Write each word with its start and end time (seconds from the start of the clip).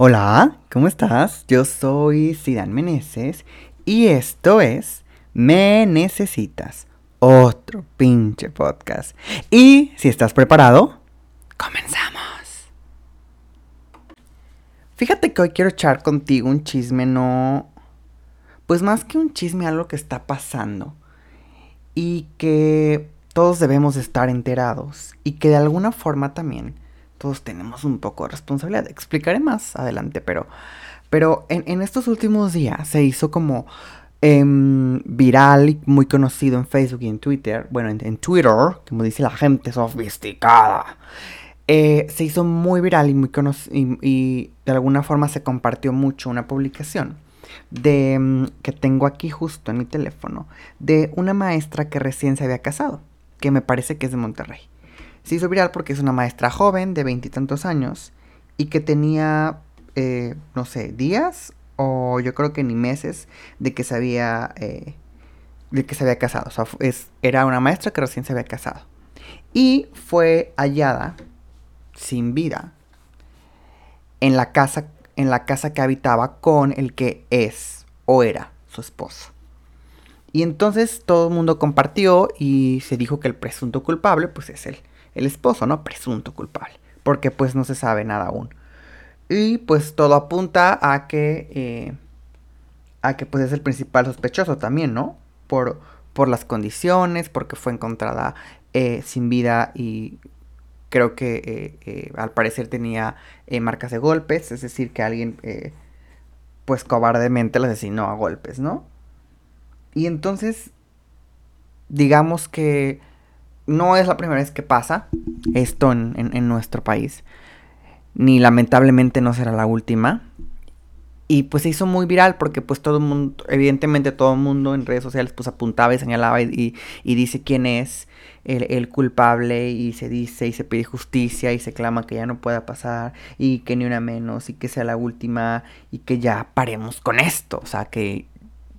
Hola, 0.00 0.58
¿cómo 0.70 0.86
estás? 0.86 1.44
Yo 1.48 1.64
soy 1.64 2.34
Sidan 2.34 2.72
Meneses 2.72 3.44
y 3.84 4.06
esto 4.06 4.60
es 4.60 5.02
Me 5.34 5.86
Necesitas, 5.86 6.86
otro 7.18 7.84
pinche 7.96 8.48
podcast. 8.48 9.16
Y 9.50 9.92
si 9.96 10.06
estás 10.08 10.34
preparado, 10.34 11.00
comenzamos. 11.56 12.68
Fíjate 14.94 15.32
que 15.32 15.42
hoy 15.42 15.50
quiero 15.50 15.70
echar 15.70 16.04
contigo 16.04 16.48
un 16.48 16.62
chisme, 16.62 17.04
no... 17.04 17.68
Pues 18.66 18.82
más 18.82 19.04
que 19.04 19.18
un 19.18 19.32
chisme, 19.32 19.66
algo 19.66 19.88
que 19.88 19.96
está 19.96 20.28
pasando 20.28 20.94
y 21.96 22.28
que 22.38 23.10
todos 23.32 23.58
debemos 23.58 23.96
estar 23.96 24.28
enterados 24.28 25.16
y 25.24 25.32
que 25.32 25.48
de 25.48 25.56
alguna 25.56 25.90
forma 25.90 26.34
también 26.34 26.76
todos 27.18 27.42
tenemos 27.42 27.84
un 27.84 27.98
poco 27.98 28.24
de 28.24 28.30
responsabilidad. 28.30 28.88
Explicaré 28.88 29.40
más 29.40 29.76
adelante, 29.76 30.20
pero, 30.20 30.46
pero 31.10 31.46
en, 31.48 31.82
estos 31.82 32.08
últimos 32.08 32.52
días 32.52 32.88
se 32.88 33.02
hizo 33.02 33.30
como 33.30 33.66
em, 34.22 35.02
viral 35.04 35.68
y 35.68 35.80
muy 35.84 36.06
conocido 36.06 36.58
en 36.58 36.66
Facebook 36.66 37.02
y 37.02 37.08
en 37.08 37.18
Twitter. 37.18 37.66
Bueno, 37.70 37.90
en, 37.90 38.16
Twitter, 38.16 38.52
como 38.88 39.02
dice 39.02 39.22
la 39.22 39.30
gente 39.30 39.72
sofisticada. 39.72 40.96
Eh, 41.66 42.06
se 42.08 42.24
hizo 42.24 42.44
muy 42.44 42.80
viral 42.80 43.10
y, 43.10 43.14
muy 43.14 43.30
y, 43.72 43.98
y, 44.00 44.50
de 44.64 44.72
alguna 44.72 45.02
forma 45.02 45.28
se 45.28 45.42
compartió 45.42 45.92
mucho 45.92 46.30
una 46.30 46.46
publicación 46.46 47.16
de 47.70 48.14
em, 48.14 48.48
que 48.62 48.72
tengo 48.72 49.06
aquí 49.06 49.28
justo 49.28 49.70
en 49.70 49.78
mi 49.78 49.84
teléfono 49.84 50.46
de 50.78 51.10
una 51.16 51.34
maestra 51.34 51.88
que 51.88 51.98
recién 51.98 52.36
se 52.36 52.44
había 52.44 52.60
casado, 52.60 53.00
que 53.40 53.50
me 53.50 53.60
parece 53.60 53.98
que 53.98 54.06
es 54.06 54.12
de 54.12 54.18
Monterrey. 54.18 54.60
Se 55.28 55.34
hizo 55.34 55.50
viral 55.50 55.72
porque 55.72 55.92
es 55.92 55.98
una 55.98 56.12
maestra 56.12 56.48
joven 56.50 56.94
de 56.94 57.04
veintitantos 57.04 57.66
años 57.66 58.14
y 58.56 58.66
que 58.70 58.80
tenía, 58.80 59.58
eh, 59.94 60.36
no 60.54 60.64
sé, 60.64 60.90
días 60.90 61.52
o 61.76 62.18
yo 62.20 62.34
creo 62.34 62.54
que 62.54 62.64
ni 62.64 62.74
meses 62.74 63.28
de 63.58 63.74
que 63.74 63.84
se 63.84 63.94
había, 63.94 64.54
eh, 64.56 64.94
de 65.70 65.84
que 65.84 65.94
se 65.94 66.04
había 66.04 66.16
casado. 66.16 66.46
O 66.46 66.50
sea, 66.50 66.64
es, 66.80 67.08
era 67.20 67.44
una 67.44 67.60
maestra 67.60 67.92
que 67.92 68.00
recién 68.00 68.24
se 68.24 68.32
había 68.32 68.44
casado. 68.44 68.80
Y 69.52 69.88
fue 69.92 70.54
hallada 70.56 71.14
sin 71.94 72.32
vida 72.32 72.72
en 74.20 74.34
la 74.34 74.52
casa, 74.52 74.86
en 75.16 75.28
la 75.28 75.44
casa 75.44 75.74
que 75.74 75.82
habitaba 75.82 76.40
con 76.40 76.72
el 76.74 76.94
que 76.94 77.26
es 77.28 77.84
o 78.06 78.22
era 78.22 78.52
su 78.66 78.80
esposo. 78.80 79.32
Y 80.32 80.40
entonces 80.42 81.02
todo 81.04 81.28
el 81.28 81.34
mundo 81.34 81.58
compartió 81.58 82.30
y 82.38 82.80
se 82.80 82.96
dijo 82.96 83.20
que 83.20 83.28
el 83.28 83.34
presunto 83.34 83.82
culpable 83.82 84.28
pues 84.28 84.48
es 84.48 84.64
él 84.64 84.78
el 85.14 85.26
esposo, 85.26 85.66
¿no? 85.66 85.84
Presunto 85.84 86.34
culpable, 86.34 86.74
porque 87.02 87.30
pues 87.30 87.54
no 87.54 87.64
se 87.64 87.74
sabe 87.74 88.04
nada 88.04 88.26
aún. 88.26 88.54
Y 89.28 89.58
pues 89.58 89.94
todo 89.94 90.14
apunta 90.14 90.78
a 90.80 91.06
que, 91.06 91.48
eh, 91.50 91.92
a 93.02 93.16
que 93.16 93.26
pues 93.26 93.44
es 93.44 93.52
el 93.52 93.60
principal 93.60 94.06
sospechoso 94.06 94.58
también, 94.58 94.94
¿no? 94.94 95.18
Por, 95.46 95.80
por 96.12 96.28
las 96.28 96.44
condiciones, 96.44 97.28
porque 97.28 97.56
fue 97.56 97.72
encontrada 97.72 98.34
eh, 98.72 99.02
sin 99.04 99.28
vida 99.28 99.72
y 99.74 100.18
creo 100.88 101.14
que 101.14 101.78
eh, 101.84 102.12
al 102.16 102.30
parecer 102.30 102.68
tenía 102.68 103.16
marcas 103.60 103.90
de 103.90 103.98
golpes, 103.98 104.52
es 104.52 104.62
decir, 104.62 104.92
que 104.92 105.02
alguien 105.02 105.38
pues 106.64 106.84
cobardemente 106.84 107.58
la 107.58 107.66
asesinó 107.68 108.06
a 108.06 108.14
golpes, 108.14 108.58
¿no? 108.58 108.84
Y 109.94 110.06
entonces, 110.06 110.70
digamos 111.88 112.48
que 112.48 113.00
no 113.68 113.96
es 113.96 114.08
la 114.08 114.16
primera 114.16 114.40
vez 114.40 114.50
que 114.50 114.62
pasa 114.62 115.06
esto 115.54 115.92
en, 115.92 116.48
nuestro 116.48 116.82
país. 116.82 117.22
Ni 118.14 118.40
lamentablemente 118.40 119.20
no 119.20 119.34
será 119.34 119.52
la 119.52 119.66
última. 119.66 120.22
Y 121.30 121.44
pues 121.44 121.64
se 121.64 121.68
hizo 121.68 121.84
muy 121.84 122.06
viral 122.06 122.36
porque 122.36 122.62
pues 122.62 122.80
todo 122.80 122.96
el 122.96 123.02
mundo, 123.02 123.44
evidentemente 123.48 124.12
todo 124.12 124.32
el 124.32 124.40
mundo 124.40 124.74
en 124.74 124.86
redes 124.86 125.02
sociales 125.02 125.34
pues 125.34 125.46
apuntaba 125.46 125.94
y 125.94 125.98
señalaba 125.98 126.40
y, 126.40 126.74
dice 127.04 127.42
quién 127.42 127.66
es 127.66 128.08
el, 128.44 128.88
culpable 128.88 129.68
y 129.70 129.92
se 129.92 130.08
dice 130.08 130.46
y 130.46 130.54
se 130.54 130.64
pide 130.64 130.84
justicia 130.84 131.52
y 131.52 131.58
se 131.58 131.74
clama 131.74 132.06
que 132.06 132.14
ya 132.14 132.24
no 132.24 132.40
pueda 132.40 132.64
pasar 132.64 133.12
y 133.36 133.58
que 133.58 133.76
ni 133.76 133.84
una 133.84 134.00
menos 134.00 134.48
y 134.48 134.54
que 134.54 134.68
sea 134.68 134.84
la 134.84 134.96
última 134.96 135.64
y 135.90 135.98
que 135.98 136.18
ya 136.18 136.48
paremos 136.54 137.02
con 137.02 137.20
esto. 137.20 137.60
O 137.62 137.66
sea, 137.66 137.84
que 137.84 138.24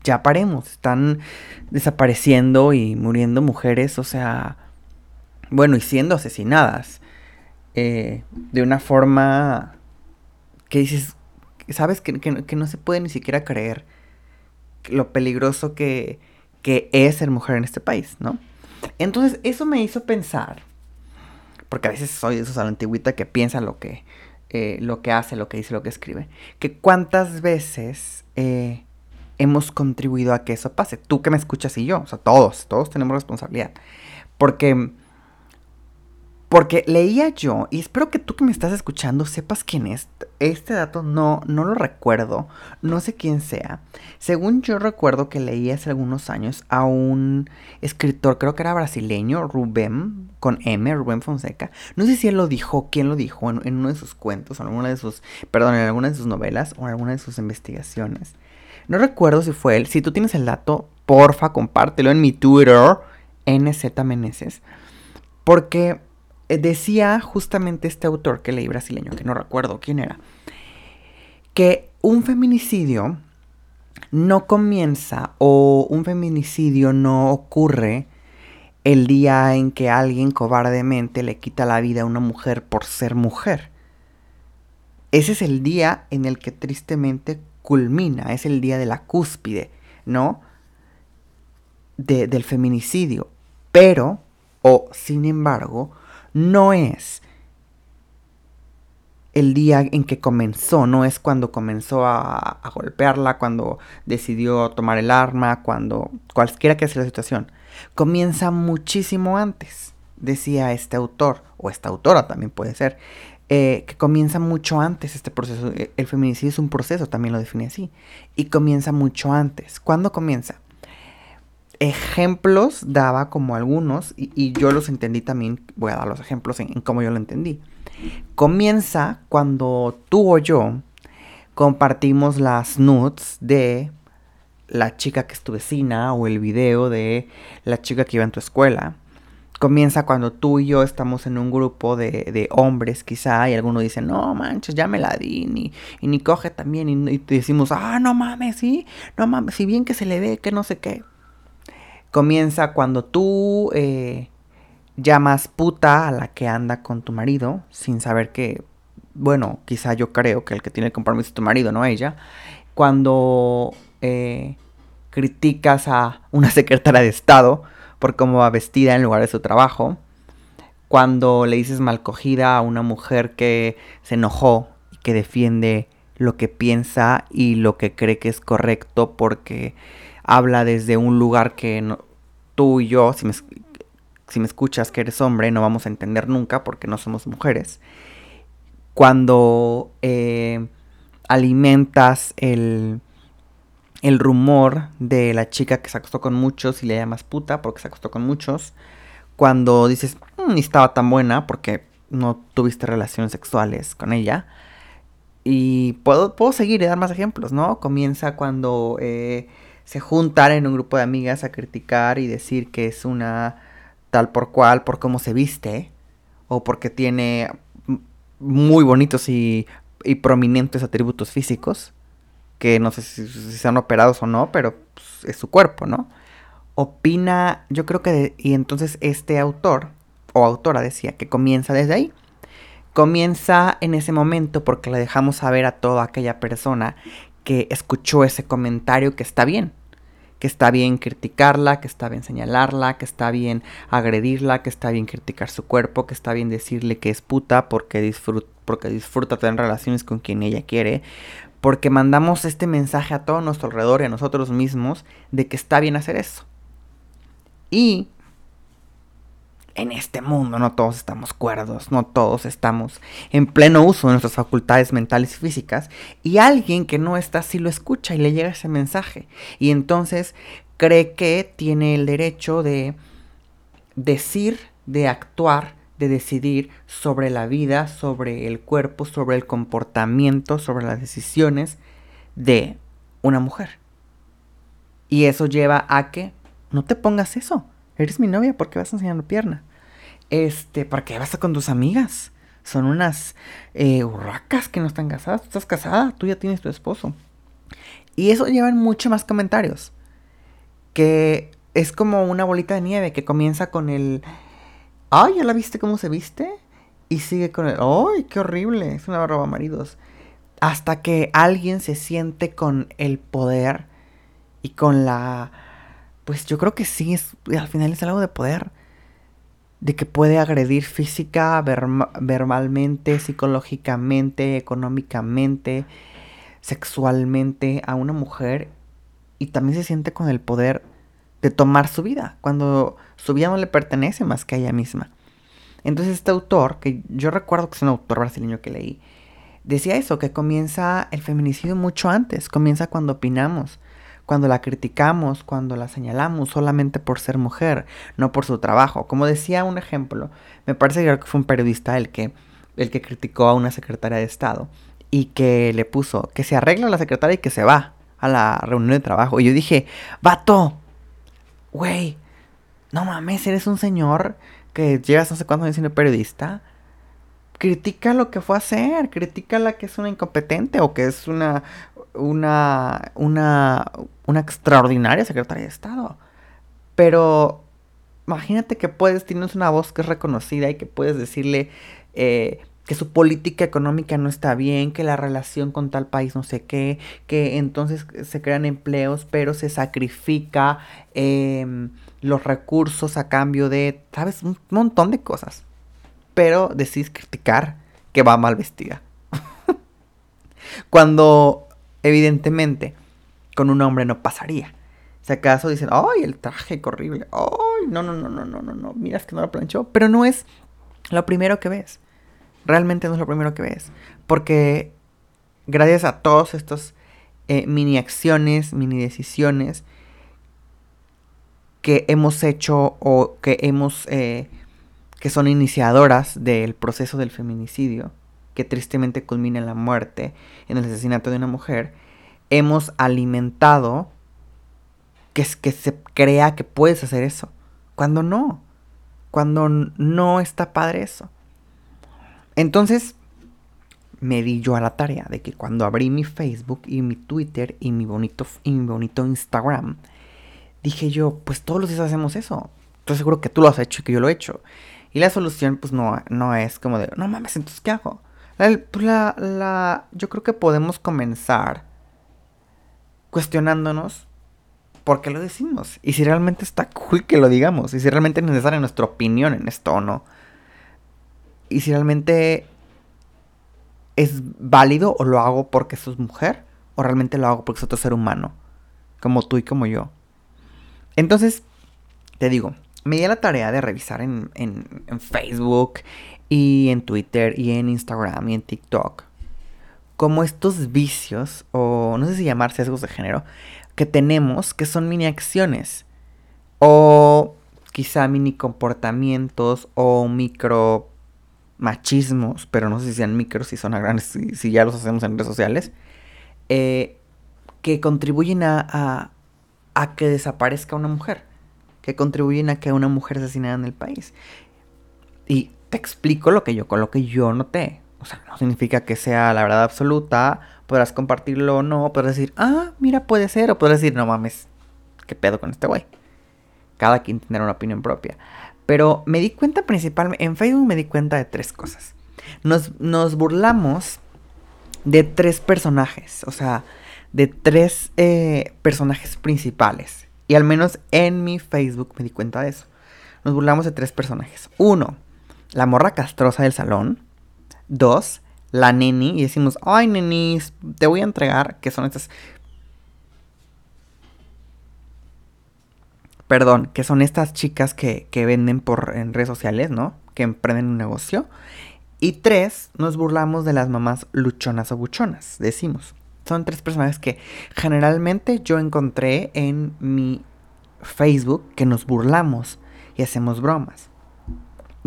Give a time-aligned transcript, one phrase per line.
[0.04, 0.72] ya paremos.
[0.72, 1.20] Están
[1.70, 4.58] desapareciendo y muriendo mujeres, o sea
[5.52, 7.02] bueno, y siendo asesinadas
[7.76, 9.76] eh, de una forma
[10.70, 11.16] que dices,
[11.70, 12.14] sabes que,
[12.56, 13.86] no se puede ni siquiera creer
[14.90, 16.20] lo peligroso que,
[16.62, 18.38] que es ser mujer en este país, ¿no?
[18.98, 20.64] Entonces eso me hizo pensar,
[21.68, 24.04] porque a veces soy de esos a la antigüita que piensa lo que,
[24.50, 26.28] eh, lo que hace, lo que dice, lo que escribe,
[26.60, 28.84] que cuántas veces eh,
[29.38, 32.68] hemos contribuido a que eso pase, tú que me escuchas y yo, o sea, todos,
[32.68, 33.72] todos tenemos responsabilidad,
[34.38, 34.92] porque
[36.50, 40.08] porque leía yo, y espero que tú que me estás escuchando sepas quién es.
[40.40, 42.48] Este dato no, no lo recuerdo,
[42.82, 43.82] no sé quién sea.
[44.18, 47.52] Según yo recuerdo que leí hace algunos años a un
[47.82, 51.70] escritor, creo que era brasileño, Rubén, con M, Rubén Fonseca.
[51.96, 54.66] No sé si él lo dijo, quién lo dijo en, uno de sus cuentos, en
[54.66, 55.22] alguna de sus,
[55.52, 58.34] perdón, en alguna de sus novelas o en alguna de sus investigaciones.
[58.88, 59.86] No recuerdo si fue él.
[59.86, 62.98] Si tú tienes el dato, porfa, compártelo en mi Twitter,
[63.46, 64.64] NZ Meneses.
[65.44, 66.00] Porque
[66.58, 70.20] decía justamente este autor que leí brasileño, que no recuerdo quién era,
[71.54, 73.18] que un feminicidio
[74.12, 78.08] no comienza o un feminicidio no ocurre
[78.84, 83.14] el día en que alguien cobardemente le quita la vida a una mujer por ser
[83.14, 83.70] mujer.
[85.12, 89.70] Ese es el día en el que tristemente culmina, es el día de la cúspide,
[90.06, 90.42] ¿no?
[91.98, 93.28] del feminicidio.
[93.72, 94.20] Pero,
[94.62, 95.92] o sin embargo,
[96.34, 97.22] no es
[99.34, 105.12] el día en que comenzó, no es cuando comenzó a, golpearla, cuando decidió tomar el
[105.12, 107.52] arma, cuando cualquiera que sea la situación.
[107.96, 112.98] Comienza muchísimo antes, decía este autor, o esta autora también puede ser,
[113.50, 115.72] eh, que comienza mucho antes este proceso.
[115.96, 117.92] El feminicidio es un proceso, también lo define así,
[118.36, 119.80] y comienza mucho antes.
[119.80, 120.60] ¿Cuándo comienza?
[121.80, 126.82] Ejemplos daba como algunos, y, yo los entendí también, voy a dar los ejemplos en,
[126.82, 127.60] cómo yo lo entendí.
[128.36, 130.82] Comienza cuando tú o yo
[131.56, 133.92] compartimos las nudes de
[134.68, 137.28] la chica que es tu vecina o el video de
[137.64, 138.96] la chica que iba en tu escuela.
[139.60, 144.02] Comienza cuando tú y yo estamos en un grupo de, hombres quizá y alguno dice,
[144.02, 148.14] no manches, ya me la di, ni, y ni coge también, y, decimos, ah, no
[148.14, 148.86] mames, sí,
[149.18, 151.04] no mames, si bien que se le ve, que no sé qué
[152.12, 154.30] comienza cuando tú eh,
[154.98, 158.64] llamas puta a la que anda con tu marido sin saber que
[159.20, 162.16] bueno, quizá yo creo que el que tiene el compromiso es tu marido, no ella,
[162.74, 164.56] cuando eh,
[165.10, 167.64] criticas a una secretaria de Estado
[168.00, 169.98] por cómo va vestida en lugar de su trabajo,
[170.88, 176.38] cuando le dices mal cogida a una mujer que se enojó y que defiende lo
[176.38, 179.76] que piensa y lo que cree que es correcto porque
[180.30, 182.06] habla desde un lugar que no,
[182.54, 183.34] tú y yo, si me,
[184.28, 187.80] si me escuchas que eres hombre, no vamos a entender nunca porque no somos mujeres.
[188.94, 190.68] Cuando eh,
[191.28, 193.02] alimentas el,
[194.04, 197.82] el rumor de la chica que se acostó con muchos y le llamas puta porque
[197.82, 198.74] se acostó con muchos.
[199.36, 204.46] Cuando dices, mm, ni estaba tan buena porque no tuviste relaciones sexuales con ella.
[205.44, 207.80] Y puedo, puedo seguir y dar más ejemplos, ¿no?
[207.80, 209.48] Comienza cuando eh,
[209.90, 213.56] se juntan en un grupo de amigas a criticar y decir que es una
[214.12, 215.90] tal por cual por cómo se viste
[216.48, 217.50] o porque tiene
[218.38, 219.66] muy bonitos y,
[220.04, 221.92] y prominentes atributos físicos
[222.60, 226.08] que no sé si, sean operados o no, pero pues, es su cuerpo, ¿no?
[226.76, 229.88] Opina, yo creo que, y entonces este autor
[230.34, 232.14] o autora decía que comienza desde ahí.
[232.94, 236.96] Comienza en ese momento porque le dejamos saber a toda aquella persona
[237.44, 239.74] que escuchó ese comentario que está bien,
[240.40, 245.06] que está bien criticarla, que está bien señalarla, que está bien agredirla, que está bien
[245.06, 250.20] criticar su cuerpo, que está bien decirle que es puta porque disfruta, tener relaciones con
[250.20, 251.04] quien ella quiere,
[251.60, 255.82] porque mandamos este mensaje a todo nuestro alrededor y a nosotros mismos de que está
[255.82, 256.46] bien hacer eso.
[257.70, 258.08] Y
[259.80, 264.34] en este mundo no todos estamos cuerdos, no todos estamos en pleno uso de nuestras
[264.34, 265.90] facultades mentales y físicas,
[266.24, 269.28] y alguien que no está así lo escucha y le llega ese mensaje,
[269.58, 270.36] y entonces
[270.78, 272.96] cree que tiene el derecho de
[273.96, 280.86] decir, de actuar de decidir sobre la vida, sobre el cuerpo, sobre el comportamiento, sobre
[280.86, 281.78] las decisiones
[282.36, 282.78] de
[283.22, 283.78] una mujer.
[285.10, 286.32] Y eso lleva a que
[286.72, 287.66] no te pongas eso.
[287.98, 289.64] Eres mi novia porque vas enseñando pierna.
[290.30, 292.32] Este, ¿para qué vas a con tus amigas?
[292.64, 293.36] Son unas
[293.74, 295.42] eh, urracas que no están casadas.
[295.42, 297.14] Tú estás casada, tú ya tienes tu esposo.
[298.16, 299.92] Y eso lleva mucho más comentarios.
[300.94, 304.22] Que es como una bolita de nieve que comienza con el
[305.10, 306.50] ay, ¿ya la viste cómo se viste?
[307.10, 309.98] Y sigue con el, ay, qué horrible, es una roba maridos.
[310.62, 313.86] Hasta que alguien se siente con el poder
[314.62, 315.52] y con la...
[316.26, 318.72] Pues yo creo que sí, es, al final es algo de poder.
[319.80, 325.86] De que puede agredir física, verbalmente, psicológicamente, económicamente,
[326.62, 328.70] sexualmente a una mujer.
[329.38, 330.84] Y también se siente con el poder
[331.42, 335.10] de tomar su vida, cuando su vida no le pertenece más que a ella misma.
[335.86, 339.00] Entonces este autor, que yo recuerdo que es un autor brasileño que leí,
[339.64, 343.80] decía eso, que comienza el feminicidio mucho antes, comienza cuando opinamos,
[344.30, 349.08] cuando la criticamos, cuando la señalamos solamente por ser mujer, no por su trabajo.
[349.08, 350.30] Como decía un ejemplo,
[350.68, 352.32] me parece que fue un periodista el que,
[352.78, 354.68] el que criticó a una secretaria de Estado
[355.10, 358.60] y que le puso que se arregla la secretaria y que se va a la
[358.60, 359.40] reunión de trabajo.
[359.40, 359.88] Y yo dije,
[360.22, 360.76] vato,
[361.72, 362.16] güey,
[362.92, 364.38] no mames, eres un señor
[364.74, 366.62] que llevas no sé cuántos años siendo periodista.
[367.58, 371.28] Critica lo que fue a hacer, critica la que es una incompetente o que es
[371.28, 371.64] una,
[372.14, 373.92] una, una,
[374.26, 376.18] una extraordinaria secretaria de Estado.
[376.96, 377.64] Pero
[378.28, 381.70] imagínate que puedes, tienes una voz que es reconocida y que puedes decirle,
[382.14, 386.42] eh, que su política económica no está bien, que la relación con tal país no
[386.42, 386.98] sé qué,
[387.28, 390.80] que entonces se crean empleos, pero se sacrifica
[391.14, 394.42] em, los recursos a cambio de, ¿sabes?
[394.42, 395.66] Un montón de cosas.
[396.34, 397.76] Pero decís criticar
[398.12, 399.04] que va mal vestida.
[400.90, 401.69] Cuando
[402.04, 402.96] evidentemente
[403.56, 404.74] con un hombre no pasaría.
[405.22, 407.28] Si acaso dicen, ¡ay, el traje horrible!
[407.32, 408.94] ¡ay, no, no, no, no, no, no, no!
[408.94, 409.86] Miras que no lo planchó.
[409.86, 410.46] Pero no es
[411.12, 412.00] lo primero que ves
[412.70, 413.92] realmente no es lo primero que ves.
[414.28, 414.92] Porque
[415.68, 416.94] gracias a todos estos
[417.48, 419.84] eh, mini acciones, mini decisiones
[421.82, 424.50] que hemos hecho o que hemos eh,
[425.20, 428.12] que son iniciadoras del proceso del feminicidio,
[428.60, 430.34] que tristemente culmina en la muerte,
[430.68, 431.94] en el asesinato de una mujer,
[432.50, 434.10] hemos alimentado
[435.32, 437.54] que, que se crea que puedes hacer eso,
[437.96, 438.62] cuando no,
[439.32, 441.30] cuando no está padre eso.
[442.58, 443.16] Entonces,
[444.20, 447.78] me di yo a la tarea de que cuando abrí mi Facebook y mi Twitter
[447.80, 449.96] y mi bonito, bonito Instagram,
[450.84, 452.70] dije yo, pues todos los días hacemos eso.
[453.00, 454.60] Estoy seguro que tú lo has hecho y que yo lo he hecho.
[455.14, 458.20] Y la solución, pues no, no es como de, no mames, entonces ¿qué hago?
[458.60, 461.86] Pues la, la, yo creo que podemos comenzar
[463.30, 464.28] cuestionándonos
[465.06, 465.98] por qué lo decimos.
[466.02, 467.94] Y si realmente está cool que lo digamos.
[467.94, 470.26] Y si realmente es necesaria nuestra opinión en esto o no.
[471.70, 472.66] Y si realmente
[474.18, 476.66] es válido o lo hago porque sos mujer.
[476.96, 478.52] O realmente lo hago porque es otro ser humano.
[479.22, 480.10] Como tú y como yo.
[481.16, 481.64] Entonces,
[482.40, 482.76] te digo,
[483.06, 486.02] me di la tarea de revisar en, en, Facebook
[486.50, 489.24] y en Twitter y en Instagram y en TikTok.
[490.18, 493.44] Como estos vicios, o no sé si llamar sesgos de género,
[493.96, 496.06] que tenemos que son mini acciones.
[496.80, 497.56] O
[497.94, 501.10] quizá mini comportamientos o micro
[501.78, 505.24] machismos, pero no sé si sean micros, si son grandes, si, si ya los hacemos
[505.24, 505.92] en redes sociales,
[506.68, 507.18] eh,
[507.82, 509.32] que contribuyen a,
[509.94, 511.50] a que desaparezca una mujer
[512.02, 514.34] que contribuyen a que una mujer asesinada en el país.
[515.48, 518.02] Y te explico lo que yo, lo que yo noté.
[518.22, 522.54] O sea, no significa que sea la verdad absoluta, podrás compartirlo o no, podrás decir,
[522.58, 524.68] ah, mira, puede ser, o podrás decir, no mames,
[525.26, 526.06] ¿qué pedo con este güey?
[526.98, 528.38] Cada quien tendrá una opinión propia.
[528.86, 532.14] Pero me di cuenta principalmente, en Facebook me di cuenta de tres cosas.
[532.64, 534.20] Nos, nos burlamos
[535.06, 536.84] de tres personajes, o sea,
[537.32, 540.28] de tres eh, personajes principales.
[540.48, 542.86] Y al menos en mi Facebook me di cuenta de eso.
[543.44, 544.70] Nos burlamos de tres personajes.
[544.78, 545.16] Uno,
[545.72, 547.20] la morra castrosa del salón.
[547.88, 549.40] Dos, la neni.
[549.40, 551.80] Y decimos, ay, nenis, te voy a entregar.
[551.80, 552.30] Que son estas...
[556.48, 560.16] Perdón, que son estas chicas que, que venden por en redes sociales, ¿no?
[560.34, 561.48] Que emprenden un negocio.
[562.20, 566.16] Y tres, nos burlamos de las mamás luchonas o buchonas, decimos
[566.50, 567.38] son tres personajes que
[567.76, 570.42] generalmente yo encontré en mi
[571.02, 572.80] Facebook que nos burlamos
[573.16, 574.10] y hacemos bromas.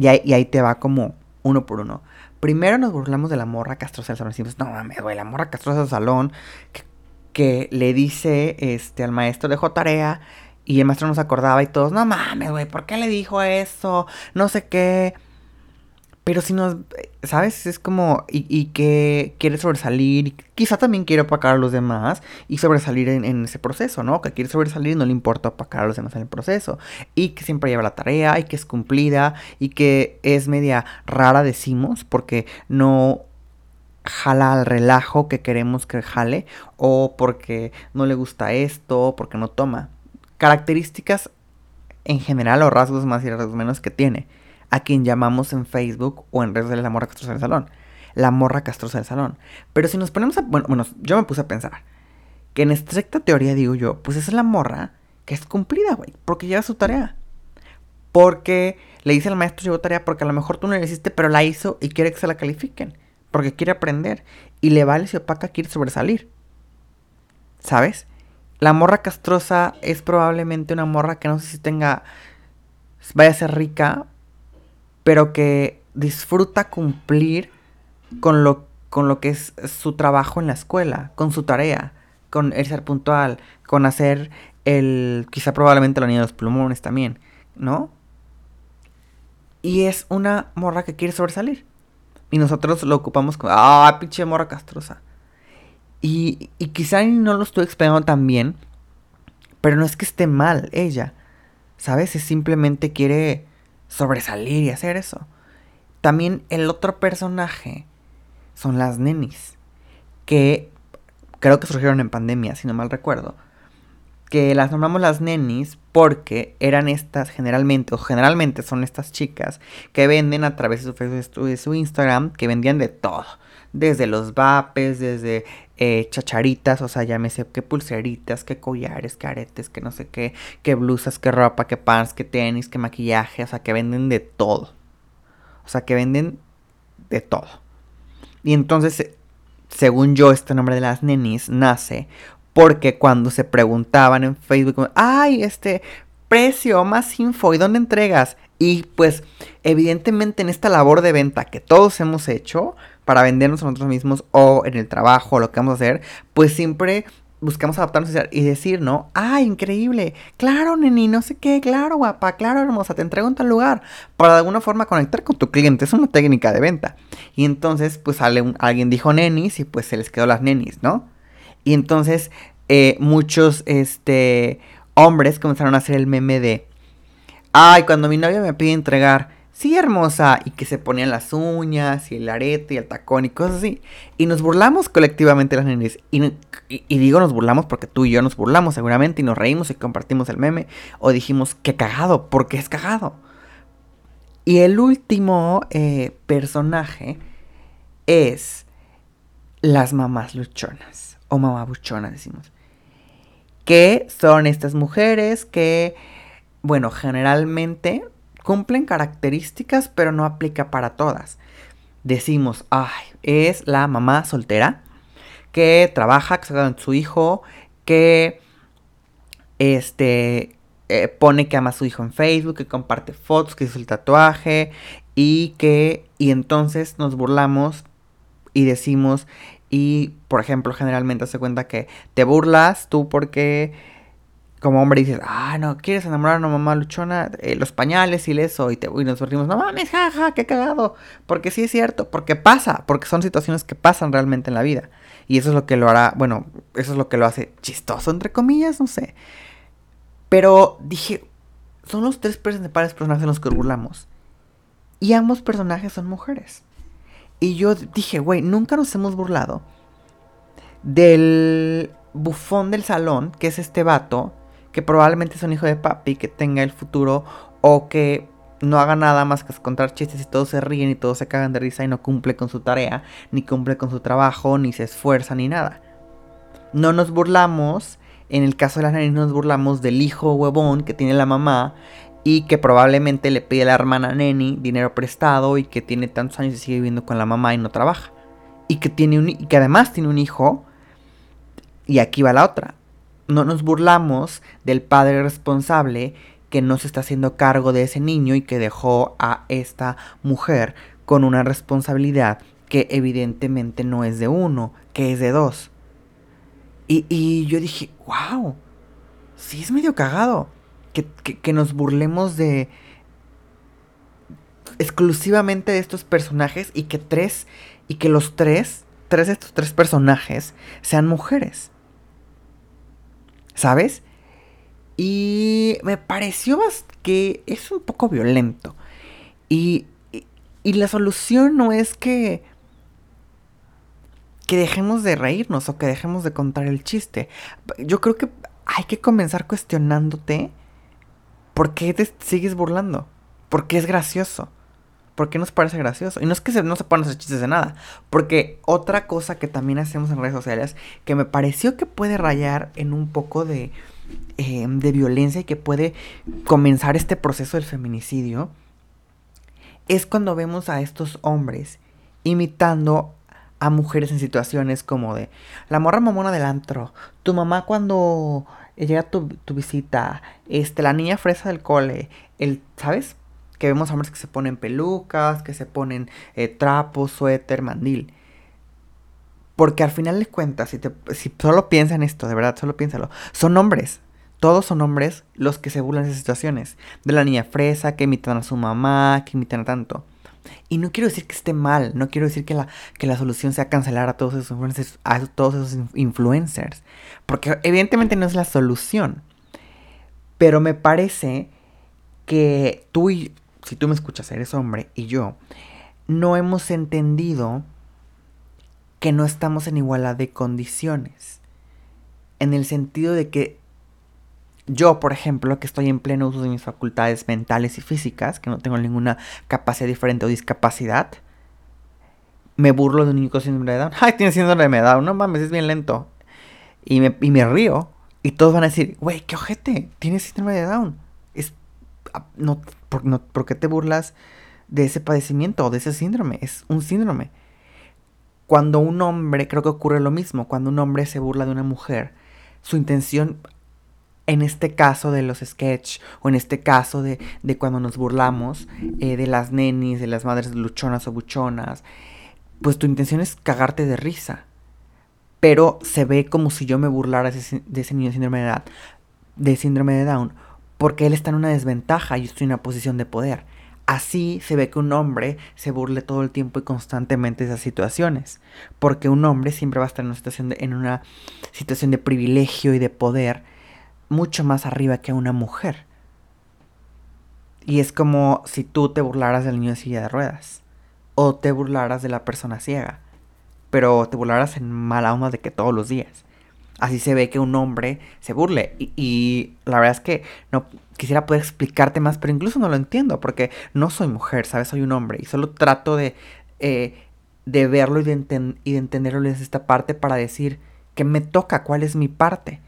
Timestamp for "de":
3.31-3.37, 46.71-46.77, 86.21-86.27, 120.85-121.23, 122.79-122.89, 134.09-134.21, 137.09-137.21, 140.75-140.81, 151.01-151.13, 164.35-164.39, 166.53-166.61, 176.39-176.69, 265.67-265.77, 271.53-271.61, 278.81-278.85, 297.73-297.83, 304.19-304.29, 305.19-305.31, 312.37-312.69, 315.73-315.79, 319.27-319.35, 335.03-335.17, 336.25-336.33, 347.41-347.49, 353.45-353.73, 354.67-354.93, 365.15-365.29, 380.19-380.27, 382.27-382.35, 386.03-386.09, 387.05-387.13, 410.17-410.31, 413.15-413.29, 416.43-416.49, 423.05-423.11, 423.67-423.77, 424.77-424.83, 430.55-430.63, 434.69-434.85, 435.71-435.79, 441.47-441.53, 445.11-445.23, 447.03-447.19, 449.17-449.27, 450.01-450.07, 453.87-453.97, 457.31-457.39, 457.67-457.81, 458.39-458.45, 459.37-459.57, 459.95-460.05, 462.97-463.07, 467.45-467.51, 470.49-470.59, 471.93-471.99, 472.81-472.91, 479.71-479.77, 480.01-480.09, 482.03-482.09, 485.31-485.39, 495.95-496.17, 497.47-497.69, 498.03-498.57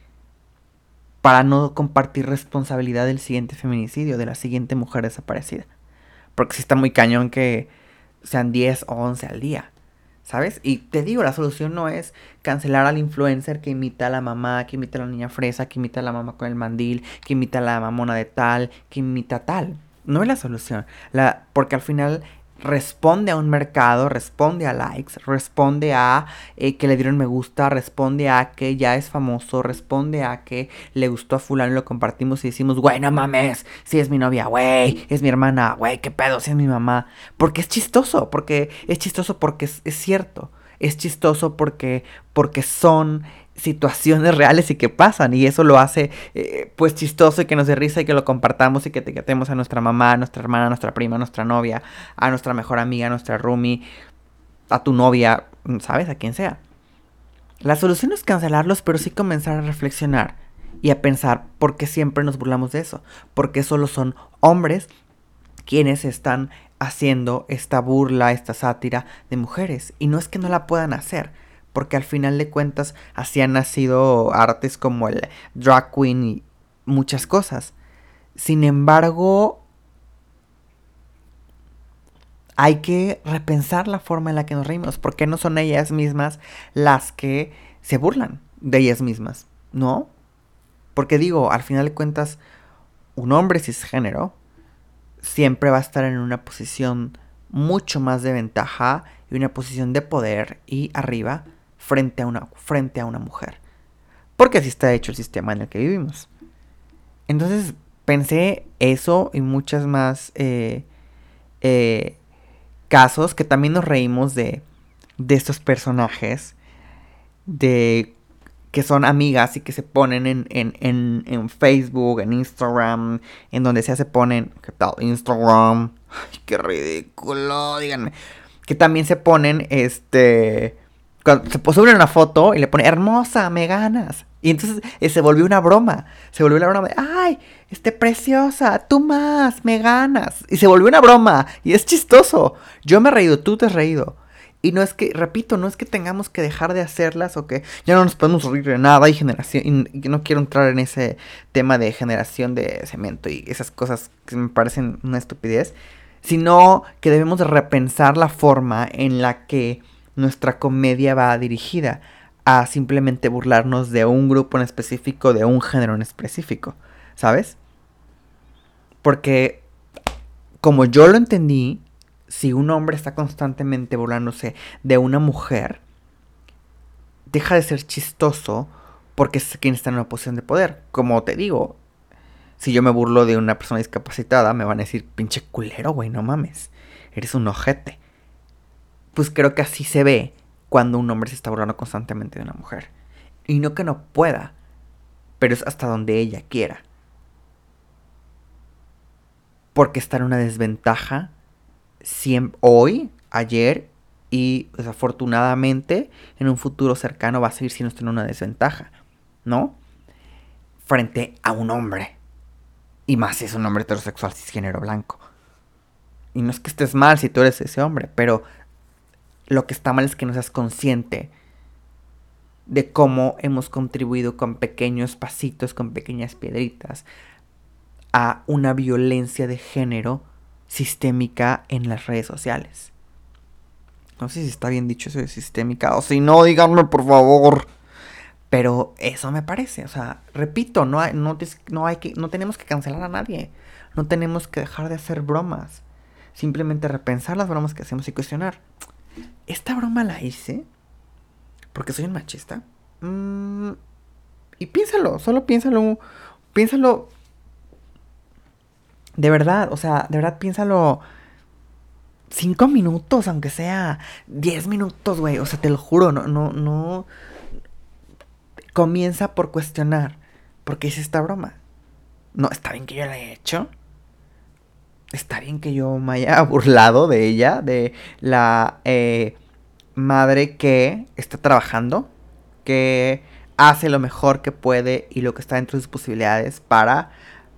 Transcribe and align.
para 1.21 1.43
no 1.43 1.75
compartir 1.75 2.27
responsabilidad 2.27 3.07
del 3.07 3.19
siguiente 3.19 3.57
feminicidio, 3.57 4.17
de 4.17 4.27
la 4.27 4.37
siguiente 4.37 4.77
mujer 4.77 5.03
desaparecida. 5.03 5.67
Porque 6.37 6.55
si 6.55 6.61
está 6.61 6.77
muy 6.77 6.93
cañón 6.93 7.31
que 7.31 7.67
sean 8.23 8.53
10 8.53 8.85
o 8.87 8.95
11 8.95 9.27
al 9.27 9.41
día, 9.41 9.73
¿sabes? 10.25 10.61
Y 10.63 10.79
te 10.79 11.03
digo, 11.03 11.23
la 11.23 11.33
solución 11.33 11.75
no 11.75 11.89
es 11.89 12.13
cancelar 12.43 12.87
al 12.87 12.99
influencer 12.99 13.61
que 13.61 13.71
imita 13.71 14.09
a 14.09 14.11
la 14.11 14.21
mamá, 14.21 14.67
que 14.67 14.77
imita 14.77 14.99
a 14.99 15.03
la 15.03 15.11
niña 15.11 15.29
fresa, 15.29 15.67
que 15.69 15.79
imita 15.79 16.01
a 16.01 16.03
la 16.03 16.13
mamá 16.13 16.37
con 16.37 16.49
el 16.49 16.55
mandil, 16.57 17.05
que 17.25 17.35
imita 17.35 17.59
a 17.59 17.63
la 17.63 17.81
mamona 17.81 18.15
de 18.15 18.25
tal, 18.25 18.71
que 18.89 19.01
imita 19.01 19.37
a 19.37 19.45
tal. 19.45 19.77
No 20.05 20.23
es 20.23 20.29
la 20.29 20.37
solución. 20.37 20.87
La, 21.13 21.47
porque 21.53 21.77
al 21.77 21.81
final 21.81 22.23
responde 22.65 23.31
a 23.31 23.37
un 23.37 23.51
mercado, 23.51 24.09
responde 24.09 24.67
a 24.67 24.73
likes, 24.73 25.15
responde 25.27 25.93
a 25.93 26.27
eh, 26.57 26.77
que 26.77 26.89
le 26.89 26.97
dieron 26.97 27.17
me 27.17 27.27
gusta, 27.27 27.69
responde 27.69 28.29
a 28.29 28.53
que 28.53 28.77
ya 28.77 28.97
es 28.97 29.11
famoso, 29.11 29.63
responde 29.63 30.25
a 30.25 30.43
que 30.45 30.71
le 30.95 31.09
gustó 31.09 31.37
a 31.37 31.39
fulano 31.39 31.75
lo 31.75 31.85
compartimos 31.85 32.45
y 32.45 32.49
decimos, 32.49 32.81
güey, 32.81 32.99
no 33.01 33.11
mames, 33.11 33.67
si 33.85 34.01
es 34.01 34.11
mi 34.11 34.19
novia, 34.19 34.47
güey, 34.47 35.07
es 35.09 35.23
mi 35.23 35.29
hermana, 35.29 35.77
güey, 35.79 36.01
qué 36.01 36.11
pedo, 36.11 36.41
si 36.41 36.51
es 36.51 36.57
mi 36.57 36.67
mamá. 36.67 37.07
Porque 37.37 37.61
es 37.61 37.69
chistoso, 37.69 38.31
porque 38.31 38.71
es 38.89 38.99
chistoso 38.99 39.39
porque 39.39 39.67
es, 39.67 39.83
es 39.85 39.95
cierto, 39.95 40.51
es 40.79 40.97
chistoso 40.97 41.57
porque, 41.57 42.05
porque 42.33 42.63
son 42.63 43.25
situaciones 43.57 44.35
reales 44.37 44.71
y 44.71 44.75
que 44.75 44.89
pasan 44.89 45.33
y 45.33 45.47
eso 45.47 45.63
lo 45.65 45.79
hace 45.79 46.11
eh, 46.35 46.73
pues 46.77 46.95
chistoso 46.95 47.43
y 47.43 47.45
que 47.45 47.57
nos 47.57 47.67
dé 47.67 47.75
risa 47.75 48.01
y 48.01 48.05
que 48.05 48.15
lo 48.15 48.25
compartamos 48.25 48.87
y 48.87 48.91
que 48.91 48.99
etiquetemos 48.99 49.51
a 49.51 49.55
nuestra 49.55 49.81
mamá, 49.81 50.13
a 50.13 50.17
nuestra 50.17 50.43
hermana, 50.43 50.67
a 50.67 50.69
nuestra 50.69 50.93
prima, 50.93 51.17
a 51.17 51.19
nuestra 51.19 51.45
novia, 51.45 51.83
a 52.17 52.31
nuestra 52.31 52.53
mejor 52.55 52.79
amiga, 52.79 53.07
a 53.07 53.11
nuestra 53.11 53.39
roomie, 53.39 53.83
a 54.71 54.83
tu 54.83 54.93
novia, 54.93 55.45
sabes, 55.81 56.09
a 56.09 56.17
quien 56.17 56.35
sea. 56.35 56.59
La 57.61 57.77
solución 57.77 58.13
es 58.13 58.25
cancelarlos, 58.25 58.83
pero 58.83 58.99
sí 58.99 59.11
comenzar 59.11 59.59
a 59.59 59.63
reflexionar 59.63 60.37
y 60.83 60.91
a 60.91 61.01
pensar 61.01 61.45
por 61.59 61.77
qué 61.77 61.87
siempre 61.87 62.25
nos 62.25 62.39
burlamos 62.39 62.73
de 62.73 62.81
eso, 62.81 63.03
porque 63.35 63.63
solo 63.63 63.87
son 63.87 64.17
hombres 64.41 64.89
quienes 65.65 66.05
están 66.05 66.51
haciendo 66.79 67.47
esta 67.49 67.81
burla, 67.81 68.33
esta 68.33 68.53
sátira 68.53 69.07
de 69.31 69.37
mujeres 69.37 69.95
y 69.99 70.09
no 70.09 70.19
es 70.19 70.29
que 70.29 70.39
no 70.39 70.49
la 70.49 70.67
puedan 70.67 70.93
hacer 70.93 71.31
porque 71.75 71.97
al 71.97 72.05
final 72.05 72.39
de 72.39 72.49
cuentas 72.49 72.95
así 73.15 73.43
han 73.43 73.53
nacido 73.53 74.33
artes 74.33 74.79
como 74.79 75.09
el 75.09 75.29
drag 75.55 75.91
queen 75.91 76.25
y 76.25 76.43
muchas 76.87 77.27
cosas. 77.27 77.75
Sin 78.37 78.63
embargo, 78.63 79.61
hay 82.57 82.77
que 82.77 83.21
repensar 83.25 83.89
la 83.89 83.99
forma 83.99 84.31
en 84.31 84.37
la 84.37 84.47
que 84.47 84.55
nos 84.55 84.67
reímos, 84.67 84.99
porque 84.99 85.27
no 85.27 85.37
son 85.37 85.59
ellas 85.59 85.91
mismas 85.91 86.39
las 86.75 87.11
que 87.11 87.53
se 87.83 87.99
burlan 87.99 88.41
de 88.61 88.79
ellas 88.79 89.03
mismas, 89.03 89.49
¿no? 89.73 90.09
Porque 90.95 91.19
digo, 91.19 91.51
al 91.51 91.65
final 91.65 91.87
de 91.87 91.93
cuentas, 91.93 92.39
un 93.17 93.33
hombre 93.33 93.59
cisgénero 93.59 94.33
siempre 95.21 95.71
va 95.71 95.79
a 95.79 95.81
estar 95.81 96.05
en 96.05 96.19
una 96.19 96.45
posición 96.45 97.19
mucho 97.51 97.99
más 97.99 98.23
de 98.23 98.33
ventaja 98.33 99.03
y 99.29 99.35
una 99.35 99.53
posición 99.53 99.93
de 99.93 100.03
poder 100.03 100.61
y 100.67 100.93
arriba 100.95 101.45
frente 101.85 102.23
a 102.23 102.27
una, 102.27 102.49
frente 102.55 103.01
a 103.01 103.07
una 103.07 103.19
mujer. 103.19 103.59
Porque 104.37 104.59
así 104.59 104.69
está 104.69 104.93
hecho 104.93 105.13
el 105.13 105.17
sistema 105.17 105.53
en 105.53 105.63
el 105.63 105.69
que 105.69 105.79
vivimos. 105.79 106.29
Entonces 107.29 107.75
pensé 108.05 108.67
eso 108.79 109.31
y 109.35 109.41
muchas 109.43 109.87
más 109.87 110.33
eh, 110.35 110.85
eh, 111.61 112.17
casos 112.89 113.35
que 113.35 113.45
también 113.45 113.75
nos 113.75 113.85
reímos 113.85 114.35
de, 114.35 114.63
de 115.19 115.35
estos 115.35 115.61
personajes 115.61 116.57
de 117.47 118.15
que 118.71 118.83
son 118.83 119.05
amigas 119.05 119.57
y 119.57 119.61
que 119.61 119.71
se 119.71 119.83
ponen 119.83 120.27
en, 120.27 120.47
en, 120.51 120.75
en, 120.81 121.23
en, 121.27 121.49
Facebook, 121.49 122.21
en 122.21 122.33
Instagram, 122.33 123.21
en 123.53 123.63
donde 123.63 123.83
sea 123.83 123.95
se 123.95 124.05
ponen, 124.05 124.53
¿qué 124.63 124.73
tal? 124.73 124.95
Instagram, 124.99 125.93
ay, 126.11 126.41
qué 126.45 126.59
ridículo, 126.59 127.79
díganme, 127.79 128.13
que 128.67 128.75
también 128.75 129.07
se 129.07 129.15
ponen, 129.15 129.67
este, 129.71 130.77
cuando 131.25 131.51
se 131.51 131.59
sube 131.59 131.95
una 131.95 132.07
foto 132.07 132.55
y 132.55 132.59
le 132.59 132.69
pone, 132.69 132.85
hermosa, 132.85 133.49
me 133.49 133.67
ganas. 133.67 134.27
Y 134.43 134.51
entonces 134.51 134.83
eh, 135.01 135.09
se 135.09 135.23
volvió 135.23 135.47
una 135.47 135.59
broma. 135.59 136.05
Se 136.33 136.43
volvió 136.43 136.59
una 136.59 136.69
broma 136.69 136.89
de, 136.89 136.95
ay, 136.99 137.39
este 137.71 137.93
preciosa, 137.93 138.79
tú 138.81 139.01
más, 139.01 139.65
me 139.65 139.79
ganas. 139.79 140.45
Y 140.51 140.59
se 140.59 140.67
volvió 140.67 140.87
una 140.87 141.01
broma. 141.01 141.47
Y 141.65 141.73
es 141.73 141.87
chistoso. 141.87 142.55
Yo 142.85 143.01
me 143.01 143.09
he 143.09 143.13
reído, 143.13 143.39
tú 143.39 143.57
te 143.57 143.65
has 143.65 143.73
reído. 143.73 144.17
Y 144.61 144.73
no 144.73 144.83
es 144.83 144.93
que, 144.93 145.13
repito, 145.15 145.57
no 145.57 145.67
es 145.67 145.77
que 145.79 145.87
tengamos 145.87 146.29
que 146.29 146.43
dejar 146.43 146.75
de 146.75 146.83
hacerlas 146.83 147.39
o 147.39 147.47
que 147.47 147.63
ya 147.87 147.95
no 147.95 148.05
nos 148.05 148.17
podemos 148.17 148.45
reír 148.45 148.65
de 148.65 148.77
nada 148.77 149.09
y 149.09 149.15
generación. 149.15 149.89
Y 149.95 150.09
no 150.11 150.23
quiero 150.23 150.43
entrar 150.43 150.69
en 150.69 150.79
ese 150.79 151.17
tema 151.53 151.79
de 151.79 151.91
generación 151.93 152.55
de 152.55 152.83
cemento 152.85 153.31
y 153.31 153.45
esas 153.47 153.71
cosas 153.71 154.11
que 154.27 154.37
me 154.37 154.51
parecen 154.51 154.99
una 155.03 155.17
estupidez. 155.17 155.73
Sino 156.21 156.83
que 157.01 157.11
debemos 157.11 157.39
de 157.39 157.45
repensar 157.45 158.19
la 158.19 158.29
forma 158.29 158.87
en 158.93 159.23
la 159.23 159.47
que 159.47 159.83
nuestra 160.17 160.59
comedia 160.59 161.15
va 161.15 161.37
dirigida 161.39 162.01
a 162.45 162.67
simplemente 162.67 163.29
burlarnos 163.29 163.91
de 163.91 164.05
un 164.05 164.29
grupo 164.29 164.59
en 164.59 164.65
específico, 164.65 165.33
de 165.33 165.45
un 165.45 165.61
género 165.61 165.95
en 165.95 166.03
específico, 166.03 166.75
¿sabes? 167.15 167.57
Porque, 169.03 169.63
como 170.61 170.85
yo 170.85 171.07
lo 171.09 171.17
entendí, 171.17 171.81
si 172.29 172.53
un 172.53 172.71
hombre 172.71 172.97
está 172.97 173.15
constantemente 173.15 173.97
burlándose 173.97 174.55
de 174.83 174.99
una 174.99 175.19
mujer, 175.19 175.81
deja 177.33 177.55
de 177.55 177.63
ser 177.63 177.87
chistoso 177.87 178.69
porque 179.15 179.39
es 179.39 179.59
quien 179.61 179.75
está 179.75 179.91
en 179.91 179.97
una 179.97 180.09
posición 180.09 180.35
de 180.35 180.43
poder. 180.43 180.83
Como 180.91 181.23
te 181.23 181.37
digo, 181.37 181.77
si 182.57 182.73
yo 182.73 182.83
me 182.83 182.91
burlo 182.91 183.27
de 183.27 183.37
una 183.37 183.59
persona 183.59 183.79
discapacitada, 183.79 184.53
me 184.55 184.65
van 184.65 184.81
a 184.81 184.85
decir, 184.85 185.07
pinche 185.15 185.43
culero, 185.43 185.93
güey, 185.93 186.11
no 186.11 186.23
mames. 186.23 186.71
Eres 187.13 187.35
un 187.35 187.47
ojete 187.47 187.99
pues 189.15 189.31
creo 189.31 189.55
que 189.55 189.63
así 189.63 189.85
se 189.85 190.05
ve 190.05 190.35
cuando 190.69 190.99
un 190.99 191.11
hombre 191.11 191.31
se 191.31 191.37
está 191.37 191.51
burlando 191.51 191.77
constantemente 191.77 192.39
de 192.39 192.45
una 192.45 192.55
mujer. 192.55 192.91
Y 193.47 193.61
no 193.61 193.75
que 193.75 193.85
no 193.85 194.03
pueda, 194.13 194.53
pero 195.39 195.55
es 195.55 195.63
hasta 195.67 195.87
donde 195.87 196.19
ella 196.19 196.43
quiera. 196.49 196.83
Porque 199.73 200.01
está 200.01 200.17
en 200.17 200.25
una 200.25 200.37
desventaja 200.37 201.31
hoy, 202.61 203.11
ayer 203.31 203.89
y 204.31 204.69
desafortunadamente 204.77 206.11
en 206.39 206.49
un 206.49 206.57
futuro 206.57 206.97
cercano 206.97 207.41
va 207.41 207.49
a 207.49 207.53
seguir 207.53 207.71
siendo 207.71 207.95
en 207.99 208.09
una 208.09 208.25
desventaja, 208.25 208.91
¿no? 209.45 209.77
Frente 210.85 211.35
a 211.43 211.53
un 211.53 211.71
hombre. 211.71 212.17
Y 213.07 213.17
más 213.17 213.37
si 213.37 213.45
es 213.45 213.55
un 213.55 213.65
hombre 213.65 213.83
heterosexual 213.83 214.33
cisgénero 214.33 214.81
blanco. 214.81 215.19
Y 216.33 216.43
no 216.43 216.51
es 216.51 216.59
que 216.59 216.69
estés 216.69 216.95
mal 216.95 217.19
si 217.19 217.29
tú 217.29 217.43
eres 217.43 217.61
ese 217.61 217.81
hombre, 217.81 218.11
pero 218.15 218.43
lo 219.47 219.67
que 219.67 219.75
está 219.75 219.93
mal 219.93 220.05
es 220.05 220.17
que 220.17 220.27
no 220.27 220.33
seas 220.33 220.51
consciente 220.51 221.31
de 222.67 222.91
cómo 222.91 223.37
hemos 223.41 223.69
contribuido 223.69 224.37
con 224.37 224.55
pequeños 224.57 225.17
pasitos, 225.17 225.75
con 225.75 225.93
pequeñas 225.93 226.35
piedritas, 226.35 227.05
a 228.13 228.43
una 228.47 228.73
violencia 228.73 229.47
de 229.47 229.59
género 229.59 230.23
sistémica 230.67 231.65
en 231.69 231.89
las 231.89 232.07
redes 232.07 232.27
sociales. 232.27 232.93
No 234.21 234.29
sé 234.29 234.43
si 234.43 234.49
está 234.49 234.69
bien 234.69 234.89
dicho 234.89 235.09
eso 235.09 235.19
de 235.19 235.29
sistémica, 235.29 235.97
o 235.97 236.03
si 236.03 236.21
no, 236.21 236.43
díganme 236.45 236.85
por 236.85 237.07
favor. 237.07 237.67
Pero 238.49 238.95
eso 238.99 239.33
me 239.33 239.43
parece, 239.43 239.85
o 239.85 239.89
sea, 239.89 240.23
repito, 240.33 240.85
no, 240.85 241.01
hay, 241.01 241.13
no, 241.13 241.37
no, 241.73 241.87
hay 241.87 241.97
que, 241.97 242.15
no 242.15 242.29
tenemos 242.31 242.57
que 242.57 242.65
cancelar 242.65 243.03
a 243.03 243.09
nadie, 243.09 243.51
no 243.97 244.07
tenemos 244.07 244.47
que 244.47 244.61
dejar 244.61 244.89
de 244.89 244.95
hacer 244.95 245.23
bromas, 245.23 245.83
simplemente 246.35 246.87
repensar 246.87 247.37
las 247.37 247.49
bromas 247.49 247.75
que 247.75 247.83
hacemos 247.83 248.07
y 248.07 248.13
cuestionar 248.13 248.61
esta 249.47 249.75
broma 249.75 250.05
la 250.05 250.23
hice 250.23 250.65
porque 251.73 251.93
soy 251.93 252.05
un 252.05 252.13
machista. 252.13 252.63
Mm, 253.01 253.73
y 254.59 254.67
piénsalo, 254.67 255.19
solo 255.19 255.47
piénsalo, 255.47 255.99
piénsalo 256.53 257.09
de 259.17 259.31
verdad, 259.31 259.73
o 259.73 259.77
sea, 259.77 260.07
de 260.09 260.19
verdad 260.19 260.39
piénsalo 260.39 261.01
cinco 262.31 262.69
minutos, 262.69 263.29
aunque 263.29 263.51
sea 263.51 263.99
diez 264.27 264.67
minutos, 264.67 265.21
güey. 265.21 265.39
O 265.39 265.47
sea, 265.47 265.61
te 265.61 265.71
lo 265.71 265.79
juro, 265.79 266.13
no, 266.13 266.27
no, 266.27 266.53
no. 266.53 267.07
Comienza 268.73 269.35
por 269.35 269.51
cuestionar. 269.51 270.19
¿Por 270.65 270.79
qué 270.79 270.89
hice 270.89 271.01
esta 271.01 271.21
broma? 271.21 271.55
No, 272.35 272.49
está 272.51 272.73
bien 272.73 272.87
que 272.87 272.97
yo 272.97 273.07
la 273.07 273.19
he 273.19 273.33
hecho. 273.33 273.69
Está 275.15 275.41
bien 275.41 275.61
que 275.61 275.75
yo 275.75 275.99
me 275.99 276.15
haya 276.15 276.43
burlado 276.43 277.09
de 277.09 277.27
ella, 277.27 277.63
de 277.63 277.93
la 278.21 278.81
eh, 278.85 279.37
madre 279.95 280.57
que 280.57 281.07
está 281.17 281.39
trabajando, 281.39 282.09
que 282.65 283.23
hace 283.57 283.89
lo 283.89 283.99
mejor 283.99 284.43
que 284.43 284.53
puede 284.53 285.07
y 285.11 285.21
lo 285.21 285.35
que 285.35 285.41
está 285.41 285.57
dentro 285.57 285.79
de 285.79 285.83
sus 285.83 285.89
posibilidades 285.89 286.61
para 286.61 287.11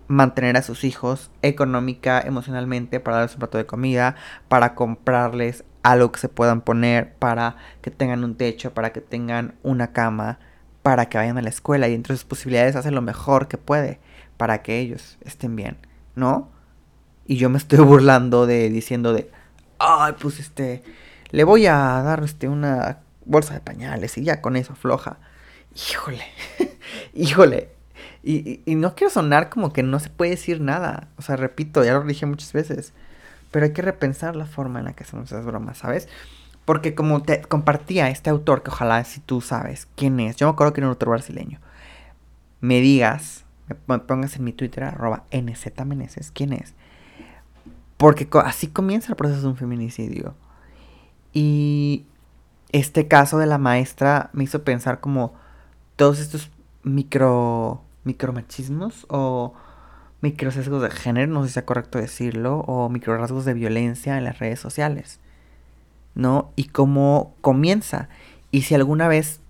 mantener 0.09 0.57
a 0.57 0.63
sus 0.63 0.85
hijos 0.85 1.31
económica, 1.43 2.21
emocionalmente, 2.21 3.01
para 3.01 3.17
darles 3.17 3.35
un 3.35 3.41
plato 3.41 3.59
de 3.59 3.67
comida, 3.67 4.15
para 4.49 4.75
comprarles 4.75 5.65
algo 5.83 6.13
que 6.13 6.21
se 6.21 6.29
puedan 6.29 6.61
poner, 6.61 7.15
para 7.15 7.57
que 7.81 7.91
tengan 7.91 8.25
un 8.25 8.37
techo, 8.37 8.73
para 8.73 8.93
que 8.93 9.01
tengan 9.01 9.55
una 9.63 9.93
cama, 9.93 10.39
para 10.83 11.09
que 11.09 11.19
vayan 11.19 11.39
a 11.39 11.43
la 11.43 11.49
escuela 11.49 11.89
y 11.89 11.93
dentro 11.93 12.13
de 12.13 12.19
sus 12.19 12.27
posibilidades 12.27 12.77
hace 12.77 12.91
lo 12.91 13.03
mejor 13.03 13.49
que 13.49 13.59
puede 13.59 13.99
para 14.37 14.63
que 14.63 14.79
ellos 14.79 15.19
estén 15.23 15.57
bien, 15.57 15.79
¿no? 16.15 16.51
Y 17.27 17.37
yo 17.37 17.51
me 17.51 17.59
estoy 17.59 17.79
burlando 17.85 18.47
de 18.47 18.69
diciendo 18.71 19.13
de, 19.13 19.31
ay, 19.79 20.15
pues 20.21 20.41
este, 20.41 20.83
le 21.31 21.45
voy 21.45 21.67
a 21.67 21.77
dar 21.77 22.23
este 22.25 22.49
una 22.49 23.01
bolsa 23.25 23.55
de 23.55 23.61
pañales 23.61 24.17
y 24.19 24.25
ya 24.25 24.41
con 24.41 24.57
eso 24.57 24.73
afloja. 24.73 25.19
Híjole, 25.75 26.25
híjole. 27.15 27.71
Y, 28.23 28.61
y, 28.65 28.75
no 28.75 28.97
quiero 28.97 29.13
sonar 29.13 29.51
como 29.51 29.73
que 29.73 29.85
no 29.85 30.01
se 30.01 30.11
puede 30.11 30.33
decir 30.33 30.61
nada. 30.61 31.09
O 31.17 31.23
sea, 31.23 31.37
repito, 31.37 31.85
ya 31.85 31.93
lo 31.95 32.03
dije 32.03 32.27
muchas 32.27 32.53
veces. 32.53 32.93
Pero 33.53 33.67
hay 33.67 33.73
que 33.73 33.83
repensar 33.83 34.35
la 34.35 34.47
forma 34.47 34.81
en 34.81 34.87
la 34.87 34.93
que 34.95 35.05
hacemos 35.05 35.27
esas 35.27 35.45
bromas, 35.45 35.79
¿sabes? 35.79 36.09
Porque 36.65 36.97
como 36.97 37.23
te 37.23 37.41
compartía 37.43 38.11
este 38.11 38.29
autor, 38.29 38.65
que 38.65 38.71
ojalá 38.71 39.05
si 39.05 39.21
tú 39.21 39.41
sabes 39.41 39.87
quién 39.95 40.19
es, 40.19 40.37
yo 40.37 40.49
me 40.49 40.53
acuerdo 40.53 40.73
que 40.73 40.81
era 40.81 40.89
un 40.89 40.93
autor 40.93 41.11
brasileño, 41.11 41.61
me 42.61 42.81
digas, 42.81 43.45
me 43.87 43.99
pongas 44.01 44.35
en 44.37 44.45
mi 44.45 44.53
Twitter, 44.53 44.83
arroba 44.83 45.25
nzmeneses, 45.31 46.33
quién 46.33 46.53
es. 46.53 46.75
Porque 47.97 48.29
así 48.45 48.69
comienza 48.69 49.13
el 49.13 49.17
proceso 49.17 49.43
de 49.43 49.49
un 49.49 49.57
feminicidio. 49.57 50.35
Y 51.33 52.05
este 52.73 53.09
caso 53.09 53.39
de 53.39 53.47
la 53.47 53.59
maestra 53.59 54.31
me 54.33 54.45
hizo 54.45 54.63
pensar 54.65 55.01
como 55.01 55.35
todos 55.97 56.19
estos 56.19 56.51
micro 56.83 57.83
micromachismos 58.05 59.07
o 59.09 59.53
micro 60.21 60.51
sesgos 60.51 60.83
de 60.83 60.91
género, 60.91 61.33
no 61.33 61.43
sé 61.43 61.49
si 61.49 61.55
sea 61.55 61.67
correcto 61.67 61.99
decirlo, 61.99 62.61
o 62.61 62.89
micro 62.89 63.17
rasgos 63.17 63.45
de 63.45 63.55
violencia 63.55 64.17
en 64.17 64.25
las 64.25 64.39
redes 64.39 64.61
sociales. 64.61 65.21
¿No? 66.15 66.53
Y 66.57 66.69
cómo 66.69 67.35
comienza. 67.43 68.09
Y 68.51 68.63
si 68.63 68.75
alguna 68.75 69.09
vez, 69.09 69.41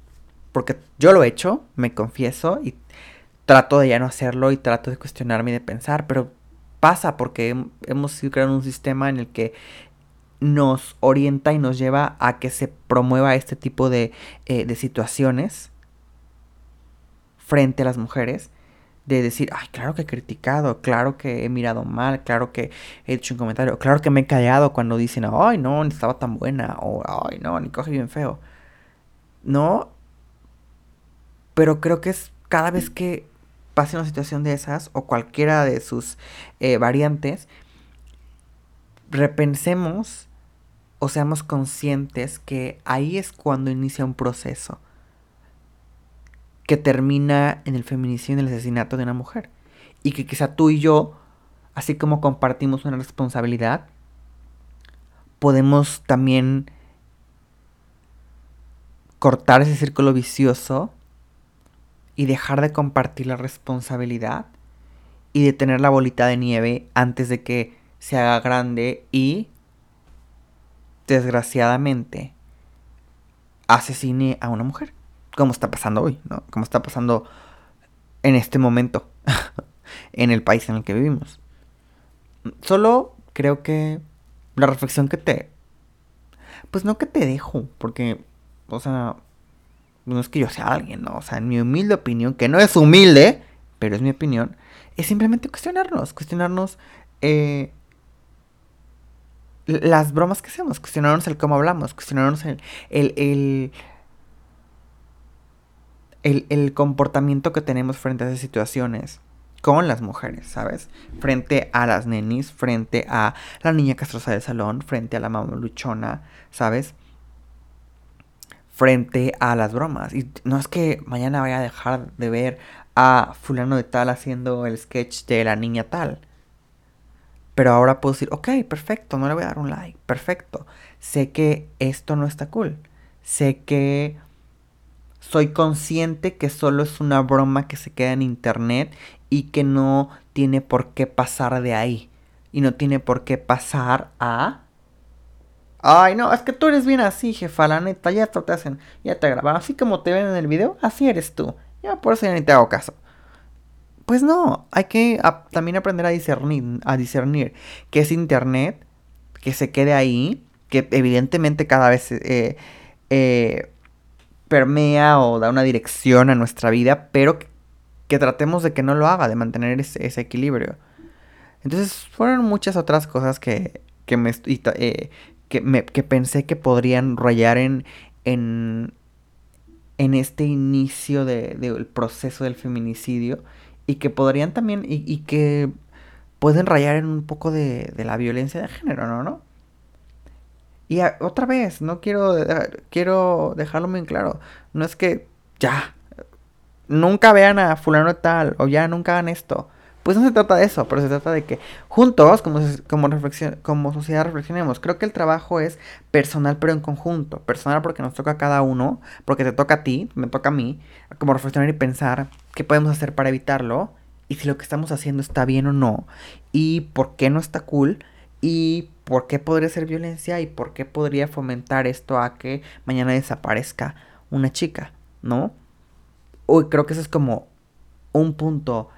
porque 0.53 0.79
yo 0.99 1.13
lo 1.13 1.23
he 1.23 1.29
hecho, 1.29 1.63
me 1.77 1.95
confieso, 1.95 2.59
y 2.63 2.75
trato 3.45 3.79
de 3.79 3.89
ya 3.89 3.99
no 3.99 4.07
hacerlo 4.07 4.51
y 4.51 4.57
trato 4.57 4.91
de 4.91 4.97
cuestionarme 4.97 5.51
y 5.51 5.55
de 5.55 5.61
pensar, 5.61 6.07
pero 6.07 6.33
pasa 6.81 7.17
porque 7.17 7.67
hemos 7.87 8.23
ido 8.23 8.31
creando 8.31 8.57
un 8.57 8.63
sistema 8.63 9.09
en 9.09 9.19
el 9.19 9.27
que 9.29 9.55
nos 10.41 10.97
orienta 11.01 11.53
y 11.53 11.59
nos 11.59 11.79
lleva 11.79 12.17
a 12.19 12.39
que 12.39 12.51
se 12.51 12.69
promueva 12.69 13.35
este 13.35 13.57
tipo 13.57 13.89
de, 13.89 14.13
eh, 14.47 14.65
de 14.65 14.75
situaciones 14.75 15.71
frente 17.39 17.83
a 17.83 17.87
las 17.87 17.97
mujeres 17.97 18.51
de 19.07 19.23
decir, 19.23 19.49
ay, 19.53 19.69
claro 19.71 19.95
que 19.95 20.03
he 20.03 20.07
criticado, 20.07 20.81
claro 20.83 21.17
que 21.17 21.45
he 21.45 21.49
mirado 21.49 21.85
mal, 21.85 22.25
claro 22.25 22.53
que 22.53 22.71
he 23.07 23.15
hecho 23.15 23.35
un 23.35 23.39
comentario, 23.39 23.79
claro 23.79 24.01
que 24.01 24.11
me 24.11 24.21
he 24.21 24.27
callado 24.27 24.73
cuando 24.73 24.97
dicen, 24.97 25.25
ay, 25.33 25.59
no, 25.59 25.83
ni 25.85 25.91
estaba 25.91 26.19
tan 26.19 26.39
buena, 26.39 26.77
o 26.81 27.03
ay, 27.07 27.39
no, 27.39 27.59
ni 27.61 27.69
coge 27.69 27.93
bien 27.93 28.09
feo. 28.09 28.41
No, 29.45 29.91
pero 31.55 31.81
creo 31.81 32.01
que 32.01 32.11
es 32.11 32.33
cada 32.49 32.73
vez 32.73 32.91
que 32.91 33.29
pase 33.77 33.99
una 33.99 34.07
situación 34.07 34.43
de 34.43 34.55
esas, 34.55 34.89
o 34.95 35.05
cualquiera 35.05 35.67
de 35.67 35.83
sus 35.83 36.17
eh, 36.61 36.79
variantes, 36.79 37.47
repensemos 39.11 40.29
o 40.99 41.11
seamos 41.11 41.43
conscientes 41.43 42.39
que 42.39 42.81
ahí 42.87 43.19
es 43.19 43.33
cuando 43.33 43.71
inicia 43.71 44.07
un 44.07 44.15
proceso 44.15 44.79
que 46.67 46.79
termina 46.79 47.61
en 47.67 47.75
el 47.75 47.85
feminicidio 47.85 48.37
y 48.37 48.41
en 48.41 48.47
el 48.47 48.55
asesinato 48.55 48.97
de 48.97 49.03
una 49.03 49.13
mujer. 49.13 49.51
Y 50.03 50.13
que 50.13 50.25
quizá 50.25 50.57
tú 50.57 50.71
y 50.71 50.81
yo, 50.81 51.21
así 51.75 51.97
como 51.97 52.23
compartimos 52.23 52.87
una 52.87 52.97
responsabilidad, 52.97 53.89
podemos 55.39 56.03
también 56.07 56.71
cortar 59.19 59.61
ese 59.61 59.77
círculo 59.77 60.15
vicioso 60.15 60.95
y 62.17 62.27
dejar 62.27 62.61
de 62.61 62.73
compartir 62.73 63.27
la 63.27 63.37
responsabilidad 63.37 64.47
y 65.33 65.45
de 65.45 65.53
tener 65.53 65.81
la 65.81 65.91
bolita 65.91 66.27
de 66.27 66.37
nieve 66.37 66.89
antes 66.95 67.29
de 67.29 67.43
que 67.43 67.77
se 67.99 68.19
haga 68.19 68.41
grande 68.41 69.05
y 69.13 69.49
desgraciadamente 71.07 72.33
asesine 73.69 74.39
a 74.41 74.49
una 74.49 74.65
mujer 74.65 74.93
como 75.37 75.53
está 75.53 75.71
pasando 75.71 76.03
hoy, 76.03 76.19
¿no? 76.29 76.43
Como 76.51 76.65
está 76.65 76.83
pasando 76.83 77.25
en 78.23 78.35
este 78.35 78.59
momento, 78.59 79.09
en 80.13 80.31
el 80.31 80.43
país 80.43 80.69
en 80.69 80.77
el 80.77 80.85
que 80.85 80.95
vivimos. 80.95 81.39
Solo 82.63 83.15
creo 83.35 83.63
que 83.63 84.01
la 84.57 84.67
reflexión 84.67 85.09
que 85.09 85.19
te... 85.19 85.51
Pues 86.71 86.85
no 86.85 86.97
que 86.97 87.07
te 87.07 87.27
dejo, 87.27 87.69
porque, 87.79 88.25
o 88.69 88.81
sea, 88.81 89.17
no 90.07 90.21
es 90.21 90.29
que 90.29 90.39
yo 90.39 90.49
sea 90.49 90.69
alguien, 90.69 91.03
¿no? 91.03 91.17
O 91.17 91.23
sea, 91.23 91.39
en 91.39 91.49
mi 91.49 91.61
humilde 91.61 91.95
opinión, 91.95 92.35
que 92.35 92.49
no 92.49 92.59
es 92.59 92.75
humilde, 92.77 93.43
pero 93.79 93.97
es 93.97 94.03
mi 94.03 94.11
opinión, 94.11 94.57
es 94.97 95.07
simplemente 95.07 95.49
cuestionarnos, 95.49 96.15
cuestionarnos 96.15 96.79
eh, 97.21 97.73
las 99.67 100.13
bromas 100.13 100.41
que 100.41 100.49
hacemos, 100.49 100.81
cuestionarnos 100.81 101.27
el 101.27 101.37
cómo 101.37 101.57
hablamos, 101.57 101.93
cuestionarnos 101.93 102.45
el, 102.45 102.63
el 102.91 103.73
el, 106.27 106.73
comportamiento 106.75 107.53
que 107.53 107.61
tenemos 107.61 107.99
frente 107.99 108.25
a 108.25 108.29
esas 108.29 108.41
situaciones 108.41 109.21
con 109.63 109.89
las 109.89 110.03
mujeres, 110.03 110.47
¿sabes? 110.47 110.89
Frente 111.21 111.71
a 111.73 111.87
las 111.87 112.07
nenis, 112.07 112.53
frente 112.53 113.07
a 113.09 113.35
la 113.63 113.73
niña 113.73 113.95
castrosa 113.95 114.33
del 114.33 114.43
salón, 114.43 114.83
frente 114.83 115.17
a 115.17 115.21
la 115.21 115.29
mamá 115.29 115.55
luchona, 115.57 116.23
¿sabes? 116.51 116.95
Frente 118.77 119.33
a 119.41 119.57
las 119.57 119.73
bromas. 119.73 120.13
Y 120.13 120.31
no 120.45 120.59
es 120.59 120.69
que 120.69 121.03
mañana 121.07 121.41
vaya 121.41 121.59
a 121.59 121.63
dejar 121.63 122.13
de 122.19 122.29
ver 122.29 122.59
a 122.95 123.35
fulano 123.41 123.75
de 123.77 123.85
tal 123.85 124.11
haciendo 124.11 124.67
el 124.67 124.77
sketch 124.77 125.25
de 125.25 125.45
la 125.45 125.57
niña 125.57 125.85
tal. 125.85 126.21
Pero 127.55 127.73
ahora 127.73 128.03
puedo 128.03 128.13
decir, 128.13 128.29
ok, 128.33 128.51
perfecto, 128.69 129.17
no 129.17 129.29
le 129.29 129.35
voy 129.35 129.45
a 129.45 129.47
dar 129.47 129.59
un 129.59 129.71
like, 129.71 129.99
perfecto. 130.05 130.67
Sé 131.01 131.31
que 131.31 131.71
esto 131.79 132.15
no 132.15 132.27
está 132.27 132.51
cool. 132.51 132.77
Sé 133.23 133.63
que 133.65 134.19
soy 135.21 135.55
consciente 135.55 136.37
que 136.37 136.51
solo 136.51 136.83
es 136.83 137.01
una 137.01 137.23
broma 137.23 137.67
que 137.67 137.77
se 137.77 137.91
queda 137.91 138.13
en 138.13 138.21
internet 138.21 138.95
y 139.31 139.45
que 139.45 139.65
no 139.65 140.11
tiene 140.35 140.61
por 140.61 140.91
qué 140.91 141.07
pasar 141.07 141.63
de 141.63 141.75
ahí. 141.75 142.11
Y 142.53 142.61
no 142.61 142.75
tiene 142.75 143.01
por 143.01 143.25
qué 143.25 143.39
pasar 143.39 144.11
a... 144.21 144.66
Ay, 145.89 146.17
no, 146.17 146.33
es 146.33 146.41
que 146.41 146.53
tú 146.53 146.67
eres 146.67 146.85
bien 146.85 146.99
así, 146.99 147.33
jefa, 147.33 147.69
la 147.69 147.81
neta, 147.81 148.11
ya 148.11 148.27
te 148.27 148.53
hacen, 148.53 148.81
ya 149.05 149.21
te 149.21 149.31
graban. 149.31 149.55
Así 149.55 149.75
como 149.75 150.01
te 150.01 150.13
ven 150.13 150.27
en 150.27 150.35
el 150.35 150.49
video, 150.49 150.77
así 150.83 151.09
eres 151.09 151.33
tú. 151.37 151.55
Ya 151.81 152.01
por 152.01 152.15
eso 152.15 152.27
ya 152.27 152.35
ni 152.35 152.41
te 152.41 152.51
hago 152.51 152.69
caso. 152.69 152.93
Pues 154.05 154.25
no, 154.25 154.67
hay 154.73 154.85
que 154.85 155.21
también 155.53 155.77
aprender 155.77 156.05
a 156.05 156.09
discernir, 156.09 156.81
a 156.85 156.97
discernir 156.97 157.55
que 157.91 158.01
es 158.01 158.11
internet, 158.11 158.85
que 159.41 159.53
se 159.53 159.71
quede 159.71 159.95
ahí, 159.95 160.45
que 160.71 160.89
evidentemente 160.91 161.69
cada 161.69 161.89
vez 161.89 162.11
eh, 162.11 162.57
eh, 163.11 163.71
permea 164.49 165.21
o 165.21 165.39
da 165.39 165.51
una 165.51 165.63
dirección 165.63 166.31
a 166.31 166.35
nuestra 166.35 166.71
vida, 166.71 167.11
pero 167.13 167.39
que, 168.09 168.19
tratemos 168.19 168.65
de 168.65 168.73
que 168.73 168.83
no 168.83 168.97
lo 168.97 169.07
haga, 169.07 169.29
de 169.29 169.37
mantener 169.37 169.81
ese, 169.81 170.21
equilibrio. 170.21 170.75
Entonces 171.63 172.09
fueron 172.11 172.45
muchas 172.45 172.75
otras 172.75 173.07
cosas 173.07 173.39
que, 173.39 173.83
que, 174.05 174.17
me, 174.17 174.33
eh, 174.75 175.11
que, 175.49 175.61
me, 175.61 175.85
que 175.85 176.03
pensé 176.03 176.45
que 176.47 176.57
podrían 176.57 177.17
rayar 177.17 177.59
en, 177.59 177.85
en, 178.25 178.93
en 179.99 180.15
este 180.15 180.45
inicio 180.45 181.25
del 181.25 181.61
de, 181.61 181.85
proceso 181.85 182.45
del 182.45 182.55
feminicidio 182.55 183.43
y 183.87 183.97
que 183.97 184.11
podrían 184.11 184.53
también, 184.53 184.85
y, 184.87 185.05
y, 185.07 185.19
que 185.19 185.71
pueden 186.39 186.67
rayar 186.67 186.97
en 186.97 187.07
un 187.07 187.23
poco 187.25 187.51
de, 187.51 187.93
de 187.97 188.05
la 188.05 188.17
violencia 188.17 188.61
de 188.63 188.69
género, 188.69 189.07
¿no? 189.07 189.23
¿no? 189.23 189.43
Y 190.89 191.01
otra 191.21 191.47
vez, 191.47 191.83
no 191.83 192.01
quiero, 192.01 192.35
quiero 192.91 193.55
dejarlo 193.57 193.89
muy 193.89 194.05
claro. 194.05 194.39
No 194.73 194.85
es 194.85 194.95
que 194.95 195.27
ya, 195.59 195.95
nunca 196.89 197.33
vean 197.33 197.59
a 197.59 197.77
fulano 197.77 198.15
tal 198.17 198.55
o 198.59 198.69
ya 198.69 198.87
nunca 198.89 199.13
hagan 199.13 199.29
esto. 199.29 199.69
Pues 200.07 200.17
no 200.17 200.25
se 200.25 200.31
trata 200.31 200.55
de 200.55 200.65
eso, 200.65 200.87
pero 200.87 201.03
se 201.03 201.09
trata 201.09 201.33
de 201.33 201.43
que 201.43 201.59
juntos, 201.89 202.41
como, 202.41 202.61
como, 202.89 203.93
sociedad, 203.93 204.25
reflexionemos. 204.25 204.79
Creo 204.79 205.01
que 205.01 205.05
el 205.05 205.13
trabajo 205.13 205.59
es 205.59 205.81
personal, 206.13 206.59
pero 206.59 206.73
en 206.73 206.79
conjunto. 206.79 207.41
Personal 207.41 207.83
porque 207.83 208.05
nos 208.05 208.15
toca 208.15 208.31
a 208.31 208.37
cada 208.39 208.63
uno, 208.63 209.01
porque 209.25 209.43
te 209.43 209.51
toca 209.51 209.75
a 209.75 209.83
ti, 209.83 210.09
me 210.15 210.29
toca 210.29 210.51
a 210.51 210.53
mí, 210.53 210.79
como 211.19 211.33
reflexionar 211.33 211.69
y 211.69 211.73
pensar 211.73 212.29
qué 212.55 212.63
podemos 212.63 212.93
hacer 212.93 213.17
para 213.17 213.31
evitarlo. 213.31 213.91
y 214.29 214.37
si 214.37 214.47
lo 214.47 214.57
que 214.57 214.63
estamos 214.63 214.93
haciendo 214.93 215.23
está 215.23 215.45
bien 215.45 215.67
o 215.67 215.73
no, 215.73 216.07
y 216.53 216.83
por 216.83 217.17
qué 217.17 217.29
no 217.29 217.41
está 217.41 217.63
cool, 217.63 218.05
y 218.41 218.91
por 219.03 219.27
qué 219.27 219.41
podría 219.41 219.69
ser 219.69 219.87
violencia, 219.87 220.39
y 220.41 220.47
por 220.47 220.73
qué 220.73 220.85
podría 220.85 221.27
fomentar 221.27 221.89
esto 221.89 222.21
a 222.21 222.35
que 222.35 222.63
mañana 222.85 223.11
desaparezca 223.11 223.97
una 224.31 224.53
chica, 224.53 224.93
¿no? 225.23 225.53
Uy, 226.47 226.67
creo 226.69 226.87
que 226.87 226.93
eso 226.93 227.03
es 227.03 227.09
como 227.09 227.49
un 228.13 228.35
punto. 228.35 228.91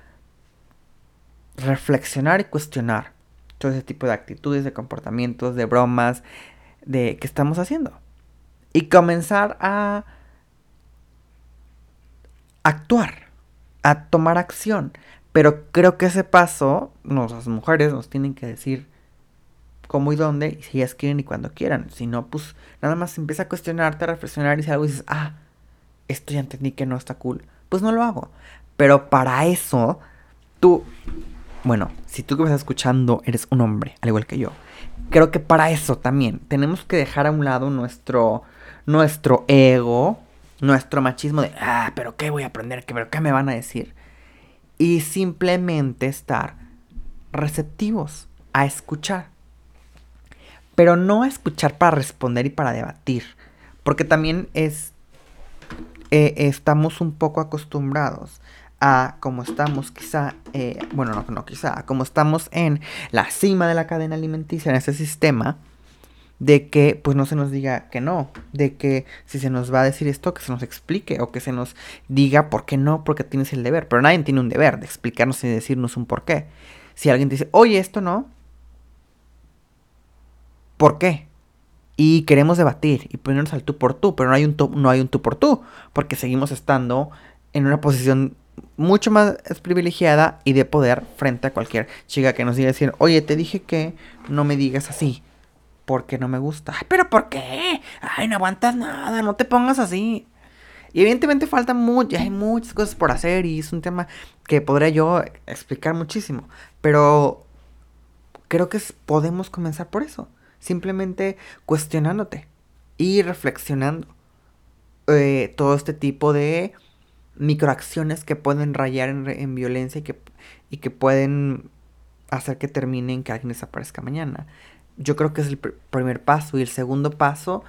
Reflexionar 1.58 2.40
y 2.40 2.44
cuestionar 2.44 3.12
todo 3.58 3.72
ese 3.72 3.82
tipo 3.82 4.06
de 4.06 4.12
actitudes, 4.12 4.64
de 4.64 4.72
comportamientos, 4.72 5.54
de 5.56 5.64
bromas, 5.64 6.22
de 6.84 7.18
que 7.18 7.26
estamos 7.26 7.58
haciendo. 7.58 7.92
Y 8.72 8.88
comenzar 8.88 9.58
a 9.60 10.04
actuar, 12.62 13.28
a 13.82 14.04
tomar 14.04 14.38
acción. 14.38 14.92
Pero 15.32 15.70
creo 15.72 15.98
que 15.98 16.06
ese 16.06 16.24
paso, 16.24 16.92
las 17.04 17.48
mujeres 17.48 17.92
nos 17.92 18.08
tienen 18.08 18.34
que 18.34 18.46
decir 18.46 18.86
cómo 19.86 20.12
y 20.12 20.16
dónde, 20.16 20.58
y 20.60 20.62
si 20.62 20.78
ellas 20.78 20.94
quieren 20.94 21.20
y 21.20 21.24
cuando 21.24 21.52
quieran. 21.52 21.90
Si 21.90 22.06
no, 22.06 22.26
pues 22.26 22.54
nada 22.80 22.94
más 22.94 23.18
empieza 23.18 23.44
a 23.44 23.48
cuestionarte, 23.48 24.04
a 24.04 24.08
reflexionar 24.08 24.58
y 24.58 24.62
si 24.62 24.70
algo 24.70 24.86
dices, 24.86 25.04
ah, 25.06 25.34
esto 26.06 26.32
ya 26.32 26.40
entendí 26.40 26.72
que 26.72 26.86
no 26.86 26.96
está 26.96 27.14
cool, 27.14 27.42
pues 27.68 27.82
no 27.82 27.92
lo 27.92 28.02
hago. 28.02 28.30
Pero 28.76 29.10
para 29.10 29.46
eso, 29.46 29.98
tú, 30.60 30.84
bueno, 31.64 31.90
si 32.06 32.22
tú 32.22 32.36
que 32.36 32.42
me 32.42 32.48
estás 32.48 32.60
escuchando 32.60 33.22
eres 33.24 33.46
un 33.50 33.60
hombre, 33.60 33.96
al 34.00 34.08
igual 34.08 34.26
que 34.26 34.38
yo, 34.38 34.52
creo 35.10 35.30
que 35.30 35.40
para 35.40 35.70
eso 35.70 35.98
también 35.98 36.38
tenemos 36.40 36.84
que 36.84 36.96
dejar 36.96 37.26
a 37.26 37.30
un 37.30 37.44
lado 37.44 37.70
nuestro, 37.70 38.42
nuestro 38.86 39.44
ego, 39.48 40.18
nuestro 40.60 41.00
machismo 41.00 41.42
de, 41.42 41.52
ah, 41.60 41.92
pero 41.94 42.16
¿qué 42.16 42.30
voy 42.30 42.42
a 42.42 42.46
aprender? 42.46 42.84
¿Qué, 42.84 42.94
pero 42.94 43.10
qué 43.10 43.20
me 43.20 43.32
van 43.32 43.48
a 43.48 43.54
decir? 43.54 43.94
Y 44.78 45.00
simplemente 45.00 46.06
estar 46.06 46.54
receptivos 47.32 48.28
a 48.52 48.64
escuchar. 48.64 49.28
Pero 50.74 50.96
no 50.96 51.24
a 51.24 51.28
escuchar 51.28 51.76
para 51.76 51.96
responder 51.96 52.46
y 52.46 52.50
para 52.50 52.72
debatir. 52.72 53.24
Porque 53.82 54.04
también 54.04 54.48
es 54.54 54.92
eh, 56.10 56.34
estamos 56.36 57.02
un 57.02 57.12
poco 57.12 57.40
acostumbrados 57.40 58.40
a 58.80 59.16
como 59.20 59.42
estamos 59.42 59.90
quizá, 59.90 60.34
eh, 60.52 60.78
bueno, 60.94 61.12
no, 61.12 61.24
no 61.28 61.44
quizá, 61.44 61.84
como 61.86 62.02
estamos 62.02 62.48
en 62.52 62.80
la 63.10 63.30
cima 63.30 63.66
de 63.66 63.74
la 63.74 63.86
cadena 63.86 64.14
alimenticia, 64.14 64.70
en 64.70 64.76
ese 64.76 64.94
sistema, 64.94 65.58
de 66.38 66.68
que 66.68 67.00
pues 67.02 67.16
no 67.16 67.26
se 67.26 67.34
nos 67.34 67.50
diga 67.50 67.88
que 67.90 68.00
no, 68.00 68.30
de 68.52 68.76
que 68.76 69.06
si 69.26 69.40
se 69.40 69.50
nos 69.50 69.72
va 69.74 69.80
a 69.80 69.84
decir 69.84 70.06
esto, 70.06 70.34
que 70.34 70.42
se 70.42 70.52
nos 70.52 70.62
explique 70.62 71.20
o 71.20 71.32
que 71.32 71.40
se 71.40 71.52
nos 71.52 71.74
diga 72.06 72.50
por 72.50 72.64
qué 72.64 72.76
no, 72.76 73.02
porque 73.02 73.24
tienes 73.24 73.52
el 73.52 73.64
deber, 73.64 73.88
pero 73.88 74.02
nadie 74.02 74.20
tiene 74.20 74.40
un 74.40 74.48
deber 74.48 74.78
de 74.78 74.86
explicarnos 74.86 75.42
y 75.42 75.48
decirnos 75.48 75.96
un 75.96 76.06
por 76.06 76.24
qué. 76.24 76.46
Si 76.94 77.10
alguien 77.10 77.28
dice, 77.28 77.48
oye, 77.52 77.78
esto 77.78 78.00
no, 78.00 78.28
¿por 80.76 80.98
qué? 80.98 81.28
y 82.00 82.22
queremos 82.22 82.56
debatir 82.56 83.08
y 83.10 83.16
ponernos 83.16 83.52
al 83.52 83.64
tú 83.64 83.76
por 83.76 83.92
tú, 83.92 84.14
pero 84.14 84.30
no 84.30 84.36
hay 84.36 84.44
un 84.44 84.54
tú, 84.54 84.70
no 84.72 84.88
hay 84.88 85.00
un 85.00 85.08
tú 85.08 85.20
por 85.20 85.34
tú, 85.34 85.62
porque 85.92 86.14
seguimos 86.14 86.52
estando 86.52 87.10
en 87.52 87.66
una 87.66 87.80
posición 87.80 88.36
mucho 88.78 89.10
más 89.10 89.36
privilegiada 89.60 90.38
y 90.44 90.54
de 90.54 90.64
poder 90.64 91.04
frente 91.16 91.48
a 91.48 91.52
cualquier 91.52 91.88
chica 92.06 92.32
que 92.32 92.44
nos 92.44 92.56
diga 92.56 92.68
decir, 92.68 92.94
oye, 92.98 93.20
te 93.20 93.36
dije 93.36 93.60
que 93.60 93.94
no 94.28 94.44
me 94.44 94.56
digas 94.56 94.88
así, 94.88 95.22
porque 95.84 96.16
no 96.16 96.28
me 96.28 96.38
gusta. 96.38 96.72
Ay, 96.74 96.86
pero 96.88 97.10
¿por 97.10 97.28
qué? 97.28 97.82
Ay, 98.00 98.28
no 98.28 98.36
aguantas 98.36 98.76
nada, 98.76 99.20
no 99.20 99.34
te 99.34 99.44
pongas 99.44 99.78
así. 99.78 100.26
Y 100.92 101.02
evidentemente 101.02 101.46
falta 101.46 101.74
mucho, 101.74 102.16
hay 102.16 102.30
muchas 102.30 102.72
cosas 102.72 102.94
por 102.94 103.10
hacer 103.10 103.44
y 103.44 103.58
es 103.58 103.72
un 103.72 103.82
tema 103.82 104.08
que 104.46 104.62
podría 104.62 104.88
yo 104.88 105.22
explicar 105.46 105.92
muchísimo, 105.92 106.48
pero 106.80 107.44
creo 108.46 108.70
que 108.70 108.80
podemos 109.04 109.50
comenzar 109.50 109.90
por 109.90 110.02
eso 110.02 110.28
simplemente 110.60 111.36
cuestionándote 111.66 112.48
y 112.96 113.22
reflexionando 113.22 114.08
eh, 115.06 115.54
todo 115.56 115.74
este 115.74 115.92
tipo 115.92 116.32
de 116.32 116.72
microacciones 117.38 118.24
que 118.24 118.36
pueden 118.36 118.74
rayar 118.74 119.08
en, 119.08 119.54
violencia 119.54 120.00
y 120.00 120.02
que, 120.02 120.18
y 120.70 120.78
que 120.78 120.90
pueden 120.90 121.70
hacer 122.30 122.58
que 122.58 122.68
termine 122.68 123.12
en 123.12 123.22
que 123.22 123.32
alguien 123.32 123.48
desaparezca 123.48 124.02
mañana. 124.02 124.46
Yo 124.96 125.16
creo 125.16 125.32
que 125.32 125.40
es 125.40 125.46
el 125.48 125.58
primer 125.58 126.22
paso 126.22 126.58
y 126.58 126.62
el 126.62 126.68
segundo 126.68 127.12
paso, 127.12 127.62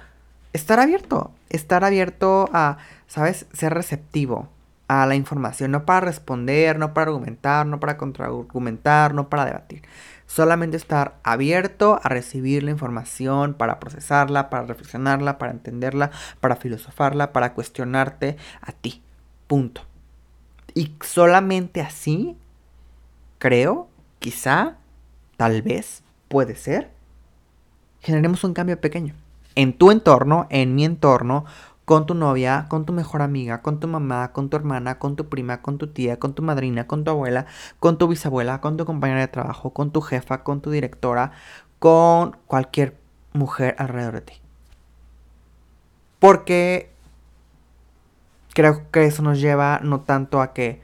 estar 0.52 0.80
abierto, 0.80 1.32
estar 1.48 1.84
abierto 1.84 2.48
a, 2.52 2.78
¿sabes? 3.06 3.46
Ser 3.52 3.72
receptivo 3.72 4.48
a 4.88 5.06
la 5.06 5.14
información, 5.14 5.70
no 5.70 5.86
para 5.86 6.00
responder, 6.00 6.76
no 6.76 6.92
para 6.92 7.06
argumentar, 7.12 7.64
no 7.64 7.78
para 7.78 7.96
contraargumentar, 7.96 9.14
no 9.14 9.28
para 9.28 9.44
debatir, 9.44 9.82
Solamente 10.30 10.76
estar 10.76 11.16
abierto 11.24 11.98
a 12.04 12.08
recibir 12.08 12.62
la 12.62 12.70
información, 12.70 13.54
para 13.54 13.80
procesarla, 13.80 14.48
para 14.48 14.64
reflexionarla, 14.64 15.38
para 15.38 15.50
entenderla, 15.50 16.12
para 16.38 16.54
filosofarla, 16.54 17.32
para 17.32 17.52
cuestionarte 17.52 18.36
a 18.60 18.70
ti. 18.70 19.02
Punto. 19.50 19.80
Y 20.74 20.94
solamente 21.00 21.80
así, 21.80 22.36
creo, 23.38 23.88
quizá, 24.20 24.76
tal 25.36 25.62
vez, 25.62 26.04
puede 26.28 26.54
ser, 26.54 26.92
generemos 27.98 28.44
un 28.44 28.54
cambio 28.54 28.80
pequeño. 28.80 29.12
En 29.56 29.76
tu 29.76 29.90
entorno, 29.90 30.46
en 30.50 30.76
mi 30.76 30.84
entorno, 30.84 31.46
con 31.84 32.06
tu 32.06 32.14
novia, 32.14 32.66
con 32.68 32.86
tu 32.86 32.92
mejor 32.92 33.22
amiga, 33.22 33.60
con 33.60 33.80
tu 33.80 33.88
mamá, 33.88 34.30
con 34.30 34.50
tu 34.50 34.56
hermana, 34.56 35.00
con 35.00 35.16
tu 35.16 35.28
prima, 35.28 35.62
con 35.62 35.78
tu 35.78 35.88
tía, 35.88 36.20
con 36.20 36.32
tu 36.32 36.44
madrina, 36.44 36.86
con 36.86 37.02
tu 37.02 37.10
abuela, 37.10 37.46
con 37.80 37.98
tu 37.98 38.06
bisabuela, 38.06 38.60
con 38.60 38.76
tu 38.76 38.84
compañera 38.84 39.18
de 39.18 39.26
trabajo, 39.26 39.70
con 39.70 39.90
tu 39.90 40.00
jefa, 40.00 40.44
con 40.44 40.60
tu 40.60 40.70
directora, 40.70 41.32
con 41.80 42.36
cualquier 42.46 42.96
mujer 43.32 43.74
alrededor 43.78 44.14
de 44.14 44.20
ti. 44.20 44.34
Porque 46.20 46.90
creo 48.54 48.90
que 48.90 49.04
eso 49.04 49.22
nos 49.22 49.40
lleva 49.40 49.80
no 49.82 50.00
tanto 50.00 50.40
a 50.40 50.52
que 50.52 50.80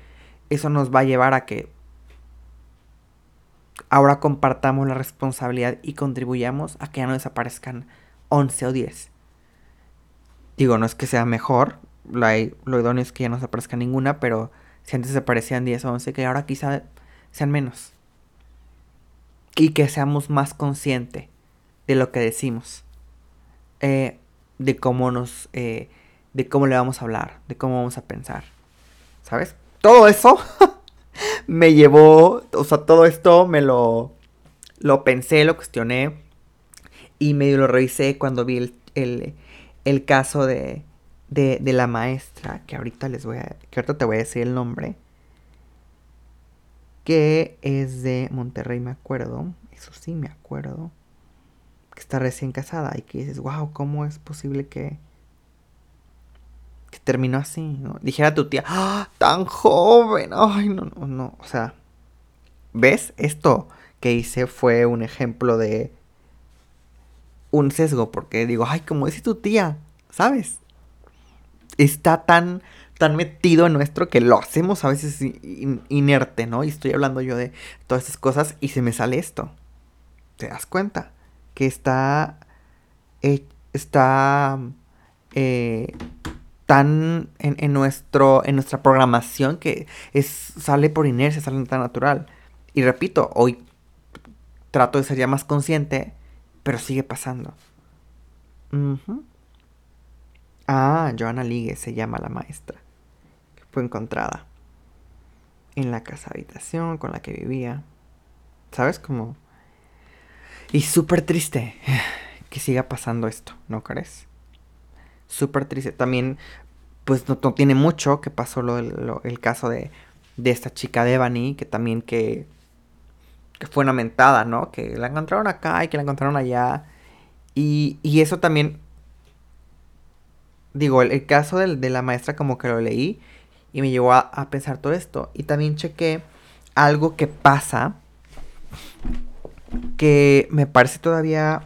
eso 0.50 0.68
nos 0.68 0.94
va 0.94 1.00
a 1.00 1.04
llevar 1.04 1.34
a 1.34 1.44
que 1.44 1.68
ahora 3.90 4.20
compartamos 4.20 4.86
la 4.86 4.94
responsabilidad 4.94 5.78
y 5.82 5.94
contribuyamos 5.94 6.76
a 6.80 6.90
que 6.90 7.00
ya 7.00 7.06
no 7.06 7.12
desaparezcan 7.12 7.86
11 8.28 8.66
o 8.66 8.72
10 8.72 9.10
Digo, 10.56 10.78
no 10.78 10.86
es 10.86 10.94
que 10.94 11.06
sea 11.06 11.24
mejor, 11.26 11.78
lo, 12.10 12.26
lo 12.64 12.80
idóneo 12.80 13.02
es 13.02 13.12
que 13.12 13.24
ya 13.24 13.28
no 13.28 13.38
se 13.38 13.44
aparezca 13.44 13.76
ninguna, 13.76 14.20
pero 14.20 14.50
si 14.84 14.96
antes 14.96 15.12
se 15.12 15.18
aparecían 15.18 15.64
10 15.64 15.84
o 15.84 15.92
11, 15.92 16.12
que 16.12 16.24
ahora 16.24 16.46
quizá 16.46 16.84
sean 17.30 17.50
menos. 17.50 17.92
Y 19.54 19.70
que 19.70 19.88
seamos 19.88 20.30
más 20.30 20.54
conscientes 20.54 21.28
de 21.86 21.94
lo 21.94 22.10
que 22.10 22.20
decimos. 22.20 22.84
Eh, 23.80 24.18
de 24.58 24.76
cómo 24.76 25.10
nos... 25.10 25.48
Eh, 25.52 25.90
de 26.36 26.50
cómo 26.50 26.66
le 26.66 26.76
vamos 26.76 27.00
a 27.00 27.06
hablar, 27.06 27.38
de 27.48 27.56
cómo 27.56 27.76
vamos 27.76 27.96
a 27.96 28.02
pensar. 28.02 28.44
¿Sabes? 29.22 29.54
Todo 29.80 30.06
eso 30.06 30.38
me 31.46 31.72
llevó, 31.72 32.42
o 32.52 32.64
sea, 32.64 32.78
todo 32.78 33.06
esto 33.06 33.46
me 33.46 33.62
lo, 33.62 34.12
lo 34.78 35.02
pensé, 35.02 35.44
lo 35.46 35.56
cuestioné 35.56 36.14
y 37.18 37.32
medio 37.32 37.56
lo 37.56 37.66
revisé 37.66 38.18
cuando 38.18 38.44
vi 38.44 38.70
el, 38.94 39.34
el 39.86 40.04
caso 40.04 40.44
de, 40.44 40.84
de, 41.30 41.58
de, 41.62 41.72
la 41.72 41.86
maestra, 41.86 42.60
que 42.66 42.76
ahorita 42.76 43.08
les 43.08 43.24
voy 43.24 43.38
a, 43.38 43.56
que 43.70 43.80
ahorita 43.80 43.96
te 43.96 44.04
voy 44.04 44.16
a 44.16 44.18
decir 44.18 44.42
el 44.42 44.52
nombre, 44.52 44.94
que 47.04 47.56
es 47.62 48.02
de 48.02 48.28
Monterrey, 48.30 48.78
me 48.78 48.90
acuerdo, 48.90 49.54
eso 49.72 49.90
sí 49.94 50.14
me 50.14 50.28
acuerdo, 50.28 50.90
que 51.94 52.00
está 52.00 52.18
recién 52.18 52.52
casada 52.52 52.92
y 52.94 53.00
que 53.00 53.18
dices, 53.20 53.38
wow, 53.38 53.72
¿cómo 53.72 54.04
es 54.04 54.18
posible 54.18 54.66
que, 54.66 54.98
que 56.90 56.98
terminó 56.98 57.38
así? 57.38 57.60
¿no? 57.60 57.98
Dijera 58.02 58.34
tu 58.34 58.48
tía, 58.48 58.64
¡Ah, 58.66 59.08
tan 59.18 59.44
joven, 59.44 60.30
ay, 60.34 60.68
no, 60.68 60.90
no, 60.96 61.06
no, 61.06 61.36
o 61.38 61.44
sea, 61.44 61.74
¿ves? 62.72 63.12
Esto 63.16 63.68
que 64.00 64.12
hice 64.12 64.46
fue 64.46 64.86
un 64.86 65.02
ejemplo 65.02 65.58
de 65.58 65.92
un 67.50 67.70
sesgo, 67.70 68.10
porque 68.10 68.46
digo, 68.46 68.64
ay, 68.68 68.80
como 68.80 69.06
dice 69.06 69.22
tu 69.22 69.36
tía, 69.36 69.78
¿sabes? 70.10 70.58
Está 71.78 72.24
tan, 72.24 72.62
tan 72.98 73.16
metido 73.16 73.66
en 73.66 73.72
nuestro 73.72 74.08
que 74.08 74.20
lo 74.20 74.38
hacemos 74.38 74.84
a 74.84 74.88
veces 74.88 75.18
inerte, 75.88 76.46
¿no? 76.46 76.64
Y 76.64 76.68
estoy 76.68 76.92
hablando 76.92 77.20
yo 77.20 77.36
de 77.36 77.52
todas 77.86 78.04
estas 78.04 78.18
cosas 78.18 78.56
y 78.60 78.68
se 78.68 78.82
me 78.82 78.92
sale 78.92 79.18
esto. 79.18 79.50
¿Te 80.36 80.48
das 80.48 80.66
cuenta? 80.66 81.12
Que 81.54 81.66
está, 81.66 82.38
está 83.72 84.58
eh, 85.34 85.94
tan 86.66 87.30
en, 87.38 87.72
nuestro, 87.72 88.44
en 88.44 88.56
nuestra 88.56 88.82
programación 88.82 89.56
que 89.58 89.86
es, 90.12 90.26
sale 90.26 90.90
por 90.90 91.06
inercia, 91.06 91.40
sale 91.40 91.64
tan 91.64 91.80
natural. 91.80 92.26
Y 92.74 92.82
repito, 92.82 93.30
hoy 93.34 93.64
trato 94.70 94.98
de 94.98 95.04
ser 95.04 95.16
ya 95.16 95.26
más 95.26 95.44
consciente 95.44 96.12
pero 96.66 96.80
sigue 96.80 97.04
pasando. 97.04 97.54
Ah, 100.66 101.12
Joana 101.16 101.44
Ligue 101.44 101.76
se 101.76 101.94
llama 101.94 102.18
la 102.18 102.28
maestra. 102.28 102.76
Que 103.54 103.62
fue 103.70 103.84
encontrada. 103.84 104.46
en 105.76 105.92
la 105.92 106.02
casa 106.02 106.32
habitación 106.34 106.98
con 106.98 107.12
la 107.12 107.20
que 107.20 107.34
vivía. 107.34 107.84
¿Sabes? 108.72 108.98
Como... 108.98 109.36
Y 110.72 110.80
súper 110.80 111.22
triste 111.22 111.76
que 112.50 112.58
siga 112.58 112.88
pasando 112.88 113.28
esto, 113.28 113.52
¿no 113.68 113.84
crees? 113.84 114.25
Súper 115.28 115.64
triste. 115.66 115.92
También, 115.92 116.38
pues 117.04 117.28
no, 117.28 117.36
tiene 117.36 117.74
mucho 117.74 118.20
que 118.20 118.30
pasó 118.30 118.62
lo, 118.62 118.78
el 119.22 119.40
caso 119.40 119.68
de, 119.68 119.90
de 120.36 120.50
esta 120.50 120.72
chica 120.72 121.04
Devani, 121.04 121.54
que 121.54 121.64
también 121.64 122.02
que, 122.02 122.46
que 123.58 123.66
fue 123.66 123.84
una 123.84 123.92
mentada, 123.92 124.44
¿no? 124.44 124.70
Que 124.70 124.96
la 124.96 125.08
encontraron 125.08 125.46
acá 125.46 125.84
y 125.84 125.88
que 125.88 125.96
la 125.96 126.02
encontraron 126.02 126.36
allá. 126.36 126.84
Y, 127.54 127.98
y 128.02 128.20
eso 128.20 128.38
también, 128.38 128.78
digo, 130.74 131.02
el, 131.02 131.26
caso 131.26 131.58
de, 131.58 131.90
la 131.90 132.02
maestra 132.02 132.36
como 132.36 132.58
que 132.58 132.68
lo 132.68 132.80
leí 132.80 133.20
y 133.72 133.80
me 133.80 133.90
llevó 133.90 134.12
a, 134.12 134.18
a 134.20 134.50
pensar 134.50 134.78
todo 134.78 134.92
esto. 134.92 135.30
Y 135.34 135.44
también 135.44 135.76
chequé 135.76 136.22
algo 136.74 137.16
que 137.16 137.26
pasa 137.26 137.94
que 139.96 140.48
me 140.50 140.66
parece 140.66 140.98
todavía 140.98 141.62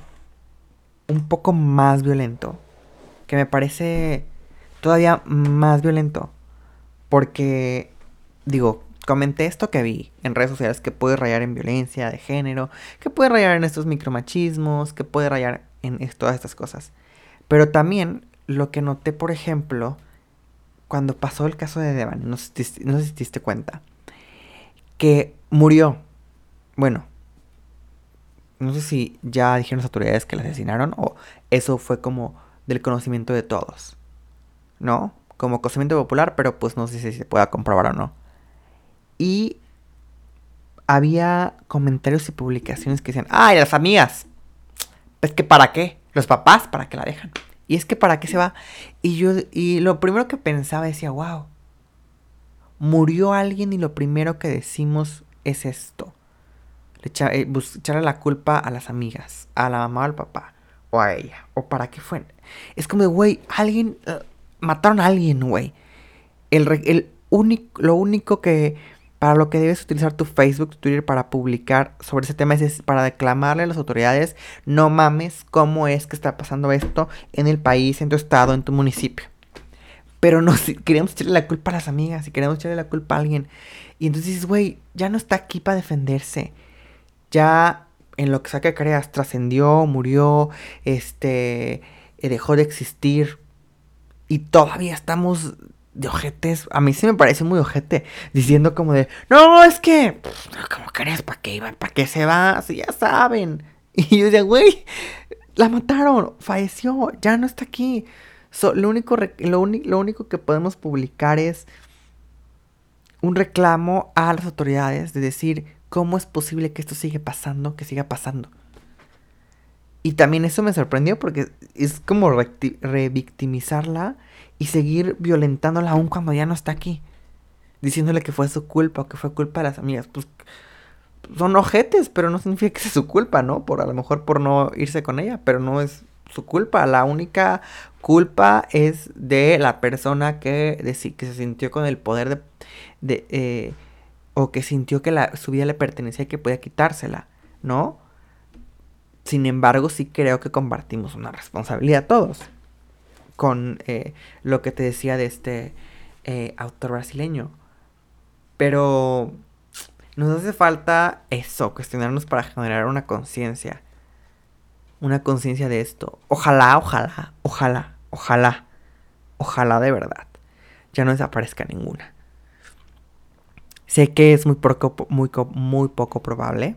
un 1.08 1.26
poco 1.28 1.52
más 1.52 2.02
violento. 2.02 2.58
Que 3.30 3.36
me 3.36 3.46
parece 3.46 4.24
todavía 4.80 5.22
más 5.24 5.82
violento. 5.82 6.30
Porque, 7.08 7.92
digo, 8.44 8.82
comenté 9.06 9.46
esto 9.46 9.70
que 9.70 9.84
vi 9.84 10.10
en 10.24 10.34
redes 10.34 10.50
sociales 10.50 10.80
que 10.80 10.90
puede 10.90 11.14
rayar 11.14 11.40
en 11.42 11.54
violencia 11.54 12.10
de 12.10 12.18
género, 12.18 12.70
que 12.98 13.08
puede 13.08 13.30
rayar 13.30 13.56
en 13.56 13.62
estos 13.62 13.86
micromachismos, 13.86 14.92
que 14.92 15.04
puede 15.04 15.28
rayar 15.28 15.62
en 15.82 16.00
todas 16.18 16.34
estas 16.34 16.56
cosas. 16.56 16.90
Pero 17.46 17.68
también 17.68 18.26
lo 18.48 18.72
que 18.72 18.82
noté, 18.82 19.12
por 19.12 19.30
ejemplo, 19.30 19.96
cuando 20.88 21.14
pasó 21.14 21.46
el 21.46 21.56
caso 21.56 21.78
de 21.78 21.94
Devan, 21.94 22.28
no 22.28 22.36
sé, 22.36 22.50
no 22.84 22.98
sé 22.98 23.04
si 23.04 23.12
te 23.12 23.20
diste 23.20 23.38
cuenta, 23.38 23.80
que 24.98 25.36
murió. 25.50 25.98
Bueno, 26.74 27.04
no 28.58 28.74
sé 28.74 28.80
si 28.80 29.20
ya 29.22 29.56
dijeron 29.56 29.78
las 29.78 29.84
autoridades 29.84 30.26
que 30.26 30.34
la 30.34 30.42
asesinaron 30.42 30.94
o 30.96 31.14
eso 31.52 31.78
fue 31.78 32.00
como 32.00 32.49
del 32.66 32.82
conocimiento 32.82 33.32
de 33.32 33.42
todos. 33.42 33.96
¿No? 34.78 35.14
Como 35.36 35.60
conocimiento 35.60 35.96
popular, 35.96 36.34
pero 36.36 36.58
pues 36.58 36.76
no 36.76 36.86
sé 36.86 36.98
si 36.98 37.12
se 37.12 37.24
pueda 37.24 37.50
comprobar 37.50 37.86
o 37.86 37.92
no. 37.92 38.12
Y 39.18 39.58
había 40.86 41.54
comentarios 41.68 42.28
y 42.28 42.32
publicaciones 42.32 43.00
que 43.00 43.12
decían, 43.12 43.26
¡ay, 43.30 43.58
las 43.58 43.74
amigas! 43.74 44.26
Pues 45.20 45.32
que 45.32 45.44
para 45.44 45.72
qué, 45.72 45.98
los 46.14 46.26
papás 46.26 46.66
para 46.68 46.88
qué 46.88 46.96
la 46.96 47.04
dejan. 47.04 47.30
Y 47.68 47.76
es 47.76 47.84
que 47.84 47.94
para 47.94 48.18
qué 48.18 48.26
se 48.26 48.36
va. 48.36 48.54
Y 49.02 49.16
yo, 49.16 49.32
y 49.52 49.80
lo 49.80 50.00
primero 50.00 50.26
que 50.26 50.36
pensaba 50.36 50.86
decía, 50.86 51.10
wow, 51.10 51.46
murió 52.80 53.32
alguien 53.32 53.72
y 53.72 53.78
lo 53.78 53.94
primero 53.94 54.38
que 54.38 54.48
decimos 54.48 55.22
es 55.44 55.64
esto. 55.64 56.12
Eh, 57.02 57.46
echarle 57.76 58.02
la 58.02 58.18
culpa 58.18 58.58
a 58.58 58.70
las 58.70 58.90
amigas, 58.90 59.48
a 59.54 59.70
la 59.70 59.78
mamá 59.78 60.00
o 60.00 60.04
al 60.04 60.14
papá, 60.14 60.54
o 60.90 61.00
a 61.00 61.14
ella, 61.14 61.46
o 61.54 61.68
para 61.68 61.88
qué 61.88 62.00
fue. 62.00 62.24
Es 62.76 62.88
como 62.88 63.06
güey, 63.08 63.40
alguien, 63.48 63.96
eh, 64.06 64.20
mataron 64.60 65.00
a 65.00 65.06
alguien, 65.06 65.40
güey. 65.40 65.72
El, 66.50 66.68
el 66.84 67.10
lo 67.78 67.94
único 67.94 68.40
que, 68.40 68.76
para 69.18 69.34
lo 69.34 69.50
que 69.50 69.58
debes 69.58 69.82
utilizar 69.82 70.12
tu 70.12 70.24
Facebook, 70.24 70.76
Twitter 70.76 71.04
para 71.04 71.30
publicar 71.30 71.94
sobre 72.00 72.24
ese 72.24 72.34
tema 72.34 72.54
es, 72.54 72.82
para 72.82 73.02
declamarle 73.02 73.62
a 73.62 73.66
las 73.66 73.76
autoridades, 73.76 74.36
no 74.66 74.90
mames, 74.90 75.44
cómo 75.50 75.86
es 75.88 76.06
que 76.06 76.16
está 76.16 76.36
pasando 76.36 76.72
esto 76.72 77.08
en 77.32 77.46
el 77.46 77.58
país, 77.58 78.00
en 78.00 78.08
tu 78.08 78.16
estado, 78.16 78.54
en 78.54 78.62
tu 78.62 78.72
municipio. 78.72 79.26
Pero 80.18 80.42
no, 80.42 80.56
si 80.56 80.74
queremos 80.74 81.12
echarle 81.12 81.32
la 81.32 81.46
culpa 81.46 81.70
a 81.70 81.74
las 81.74 81.88
amigas, 81.88 82.24
si 82.24 82.30
queremos 82.30 82.56
echarle 82.56 82.76
la 82.76 82.88
culpa 82.88 83.16
a 83.16 83.18
alguien. 83.18 83.48
Y 83.98 84.06
entonces 84.06 84.32
dices, 84.32 84.46
güey, 84.46 84.78
ya 84.94 85.08
no 85.08 85.16
está 85.16 85.36
aquí 85.36 85.60
para 85.60 85.76
defenderse 85.76 86.52
ya 87.30 87.86
en 88.16 88.32
lo 88.32 88.42
que 88.42 88.50
sea 88.50 88.60
que 88.60 88.74
creas, 88.74 89.12
trascendió, 89.12 89.86
murió, 89.86 90.50
este, 90.84 91.80
dejó 92.28 92.56
de 92.56 92.62
existir. 92.62 93.38
Y 94.28 94.40
todavía 94.40 94.94
estamos 94.94 95.54
de 95.94 96.08
ojetes. 96.08 96.68
A 96.70 96.80
mí 96.80 96.92
sí 96.92 97.06
me 97.06 97.14
parece 97.14 97.44
muy 97.44 97.58
ojete. 97.58 98.04
Diciendo 98.32 98.74
como 98.74 98.92
de, 98.92 99.08
no, 99.28 99.64
es 99.64 99.80
que, 99.80 100.20
como 100.74 100.86
crees? 100.86 101.22
¿Para 101.22 101.40
qué 101.40 101.54
iba? 101.54 101.72
¿Para 101.72 101.92
qué 101.92 102.06
se 102.06 102.26
va? 102.26 102.62
Si 102.62 102.76
ya 102.76 102.92
saben. 102.92 103.64
Y 103.92 104.18
yo 104.18 104.26
decía, 104.26 104.42
güey, 104.42 104.84
la 105.56 105.68
mataron, 105.68 106.34
falleció, 106.38 107.10
ya 107.20 107.36
no 107.36 107.44
está 107.44 107.64
aquí. 107.64 108.06
lo, 108.74 108.88
único, 108.88 109.16
lo, 109.16 109.66
lo 109.66 109.98
único 109.98 110.28
que 110.28 110.38
podemos 110.38 110.76
publicar 110.76 111.40
es 111.40 111.66
un 113.20 113.34
reclamo 113.34 114.12
a 114.14 114.32
las 114.32 114.44
autoridades 114.44 115.12
de 115.12 115.20
decir, 115.20 115.66
¿Cómo 115.90 116.16
es 116.16 116.24
posible 116.24 116.72
que 116.72 116.80
esto 116.82 116.94
siga 116.94 117.18
pasando, 117.18 117.74
que 117.74 117.84
siga 117.84 118.04
pasando? 118.04 118.48
Y 120.02 120.12
también 120.12 120.44
eso 120.44 120.62
me 120.62 120.72
sorprendió 120.72 121.18
porque 121.18 121.50
es 121.74 122.00
como 122.00 122.30
revictimizarla 122.30 124.16
y 124.58 124.66
seguir 124.66 125.16
violentándola 125.18 125.90
aún 125.90 126.08
cuando 126.08 126.32
ya 126.32 126.46
no 126.46 126.54
está 126.54 126.72
aquí. 126.72 127.02
Diciéndole 127.82 128.22
que 128.22 128.32
fue 128.32 128.48
su 128.48 128.66
culpa 128.66 129.02
o 129.02 129.08
que 129.08 129.16
fue 129.16 129.32
culpa 129.32 129.60
de 129.60 129.68
las 129.68 129.78
amigas. 129.78 130.06
Pues 130.06 130.26
son 131.36 131.56
ojetes, 131.56 132.08
pero 132.08 132.30
no 132.30 132.38
significa 132.38 132.74
que 132.74 132.80
sea 132.80 132.92
su 132.92 133.06
culpa, 133.06 133.42
¿no? 133.42 133.64
Por 133.64 133.80
a 133.80 133.86
lo 133.86 133.94
mejor 133.94 134.24
por 134.24 134.40
no 134.40 134.70
irse 134.74 135.02
con 135.02 135.18
ella, 135.18 135.40
pero 135.44 135.60
no 135.60 135.80
es 135.80 136.02
su 136.30 136.44
culpa. 136.44 136.84
La 136.86 137.04
única 137.04 137.62
culpa 138.00 138.66
es 138.70 139.10
de 139.14 139.58
la 139.58 139.80
persona 139.80 140.40
que, 140.40 140.78
que 141.16 141.26
se 141.26 141.34
sintió 141.34 141.70
con 141.70 141.86
el 141.86 141.98
poder 141.98 142.28
de, 142.28 142.42
de 143.00 143.26
eh, 143.28 143.74
o 144.34 144.50
que 144.50 144.62
sintió 144.62 145.02
que 145.02 145.10
la, 145.10 145.36
su 145.36 145.50
vida 145.50 145.64
le 145.64 145.74
pertenecía 145.74 146.24
y 146.24 146.28
que 146.28 146.38
podía 146.38 146.60
quitársela, 146.60 147.26
¿no? 147.62 147.98
Sin 149.30 149.46
embargo, 149.46 149.90
sí 149.90 150.06
creo 150.06 150.40
que 150.40 150.50
compartimos 150.50 151.14
una 151.14 151.30
responsabilidad 151.30 152.08
todos 152.08 152.40
con 153.36 153.78
eh, 153.86 154.12
lo 154.42 154.60
que 154.60 154.72
te 154.72 154.82
decía 154.82 155.16
de 155.16 155.24
este 155.24 155.72
eh, 156.24 156.52
autor 156.56 156.90
brasileño. 156.90 157.52
Pero 158.56 159.30
nos 160.16 160.36
hace 160.36 160.52
falta 160.52 161.22
eso, 161.30 161.74
cuestionarnos 161.74 162.26
para 162.26 162.42
generar 162.42 162.86
una 162.86 163.06
conciencia. 163.06 163.82
Una 165.00 165.22
conciencia 165.22 165.68
de 165.68 165.80
esto. 165.80 166.18
Ojalá, 166.26 166.76
ojalá, 166.76 167.32
ojalá, 167.42 167.94
ojalá, 168.10 168.64
ojalá 169.38 169.78
de 169.78 169.92
verdad. 169.92 170.26
Ya 170.92 171.04
no 171.04 171.12
desaparezca 171.12 171.64
ninguna. 171.66 172.14
Sé 173.86 174.12
que 174.12 174.32
es 174.32 174.44
muy 174.44 174.56
poco, 174.56 175.06
muy, 175.08 175.30
muy 175.54 175.86
poco 175.86 176.20
probable 176.20 176.74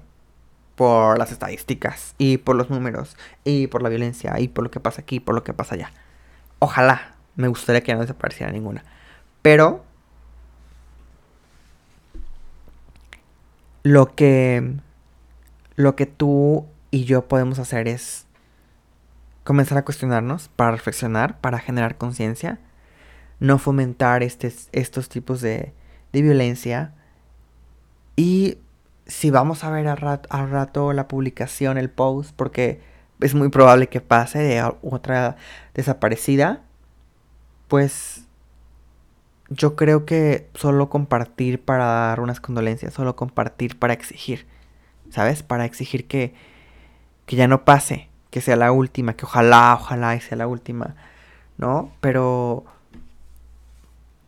por 0.76 1.18
las 1.20 1.32
estadísticas 1.32 2.16
y 2.18 2.38
por 2.38 2.56
los 2.56 2.70
números 2.70 3.16
y 3.44 3.68
por 3.68 3.84
la 3.84 3.90
violencia 3.90 4.40
y 4.40 4.48
por 4.48 4.64
lo 4.64 4.72
que 4.72 4.80
pasa 4.80 5.02
aquí 5.02 5.18
y 5.18 5.20
por 5.20 5.36
lo 5.36 5.44
que 5.44 5.54
pasa 5.54 5.76
allá. 5.76 5.92
Ojalá 6.60 7.16
me 7.36 7.48
gustaría 7.48 7.82
que 7.82 7.94
no 7.94 8.02
desapareciera 8.02 8.52
ninguna. 8.52 8.84
Pero 9.42 9.84
lo 13.84 14.16
que 14.16 14.78
lo 15.76 15.96
que 15.96 16.06
tú 16.06 16.68
y 16.92 17.06
yo 17.06 17.28
podemos 17.28 17.60
hacer 17.60 17.88
es 17.88 18.26
comenzar 19.44 19.78
a 19.78 19.86
cuestionarnos, 19.86 20.50
para 20.56 20.72
reflexionar, 20.72 21.40
para 21.42 21.60
generar 21.60 21.98
conciencia, 21.98 22.60
no 23.40 23.58
fomentar 23.58 24.24
este, 24.24 24.54
estos 24.72 25.10
tipos 25.10 25.42
de, 25.42 25.74
de 26.14 26.22
violencia, 26.22 26.94
y 28.16 28.58
si 29.06 29.32
vamos 29.32 29.64
a 29.64 29.70
ver 29.70 29.88
al 29.88 29.98
rato, 29.98 30.94
la 30.94 31.08
publicación, 31.08 31.78
el 31.78 31.90
post, 31.90 32.34
porque 32.36 32.82
es 33.20 33.34
muy 33.34 33.50
probable 33.50 33.88
que 33.88 34.02
pase 34.02 34.40
de 34.40 34.64
otra 34.82 35.36
desaparecida, 35.74 36.62
pues 37.68 38.26
yo 39.50 39.76
creo 39.76 40.06
que 40.06 40.50
solo 40.56 40.90
compartir 40.90 41.62
para 41.62 41.86
dar 41.86 42.20
unas 42.20 42.40
condolencias, 42.40 42.94
solo 42.94 43.16
compartir 43.16 43.78
para 43.78 43.94
exigir, 43.94 44.46
¿sabes? 45.10 45.44
Para 45.44 45.66
exigir 45.66 46.08
que, 46.08 46.34
que 47.26 47.36
ya 47.36 47.48
no 47.48 47.66
pase, 47.66 48.10
que 48.30 48.42
sea 48.42 48.56
la 48.56 48.72
última, 48.72 49.16
que 49.16 49.26
ojalá, 49.26 49.76
ojalá 49.80 50.20
sea 50.20 50.38
la 50.38 50.48
última, 50.48 50.96
¿no? 51.58 51.92
Pero, 52.02 52.66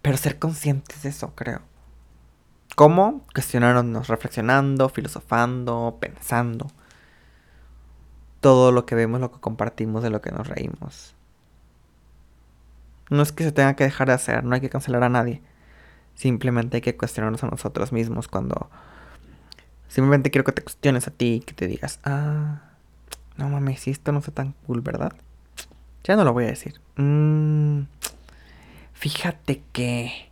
pero 0.02 0.18
ser 0.18 0.38
conscientes 0.38 1.04
de 1.04 1.10
eso, 1.10 1.34
creo. 1.34 1.62
¿Cómo? 2.76 3.26
Cuestionarnos, 3.34 4.10
reflexionando, 4.10 4.90
filosofando, 4.90 5.98
pensando. 6.02 6.68
Todo 8.42 8.74
lo 8.74 8.86
que 8.86 8.96
vemos, 8.96 9.22
lo 9.22 9.32
que 9.32 9.40
compartimos, 9.40 10.04
de 10.04 10.10
lo 10.10 10.22
que 10.22 10.32
nos 10.32 10.48
reímos. 10.48 11.16
No 13.10 13.24
es 13.24 13.32
que 13.32 13.46
se 13.46 13.54
tenga 13.54 13.76
que 13.76 13.86
dejar 13.86 14.08
de 14.08 14.14
hacer, 14.14 14.44
no 14.44 14.56
hay 14.56 14.62
que 14.62 14.70
cancelar 14.70 15.04
a 15.04 15.10
nadie. 15.10 15.42
Simplemente 16.16 16.78
hay 16.78 16.82
que 16.82 16.98
cuestionarnos 16.98 17.44
a 17.44 17.48
nosotros 17.48 17.94
mismos 17.94 18.28
cuando... 18.28 18.70
Simplemente 19.88 20.30
quiero 20.30 20.44
que 20.44 20.52
te 20.52 20.62
cuestiones 20.62 21.08
a 21.08 21.12
ti, 21.12 21.44
que 21.46 21.54
te 21.54 21.68
digas, 21.68 22.00
ah, 22.04 22.62
no 23.38 23.48
mames, 23.48 23.80
si 23.80 23.92
esto 23.92 24.12
no 24.12 24.22
fue 24.22 24.34
tan 24.34 24.54
cool, 24.66 24.82
¿verdad? 24.82 25.14
Ya 26.04 26.18
no 26.18 26.26
lo 26.26 26.34
voy 26.34 26.44
a 26.46 26.48
decir. 26.48 26.82
Mm, 26.98 27.84
fíjate 28.94 29.62
que 29.72 30.30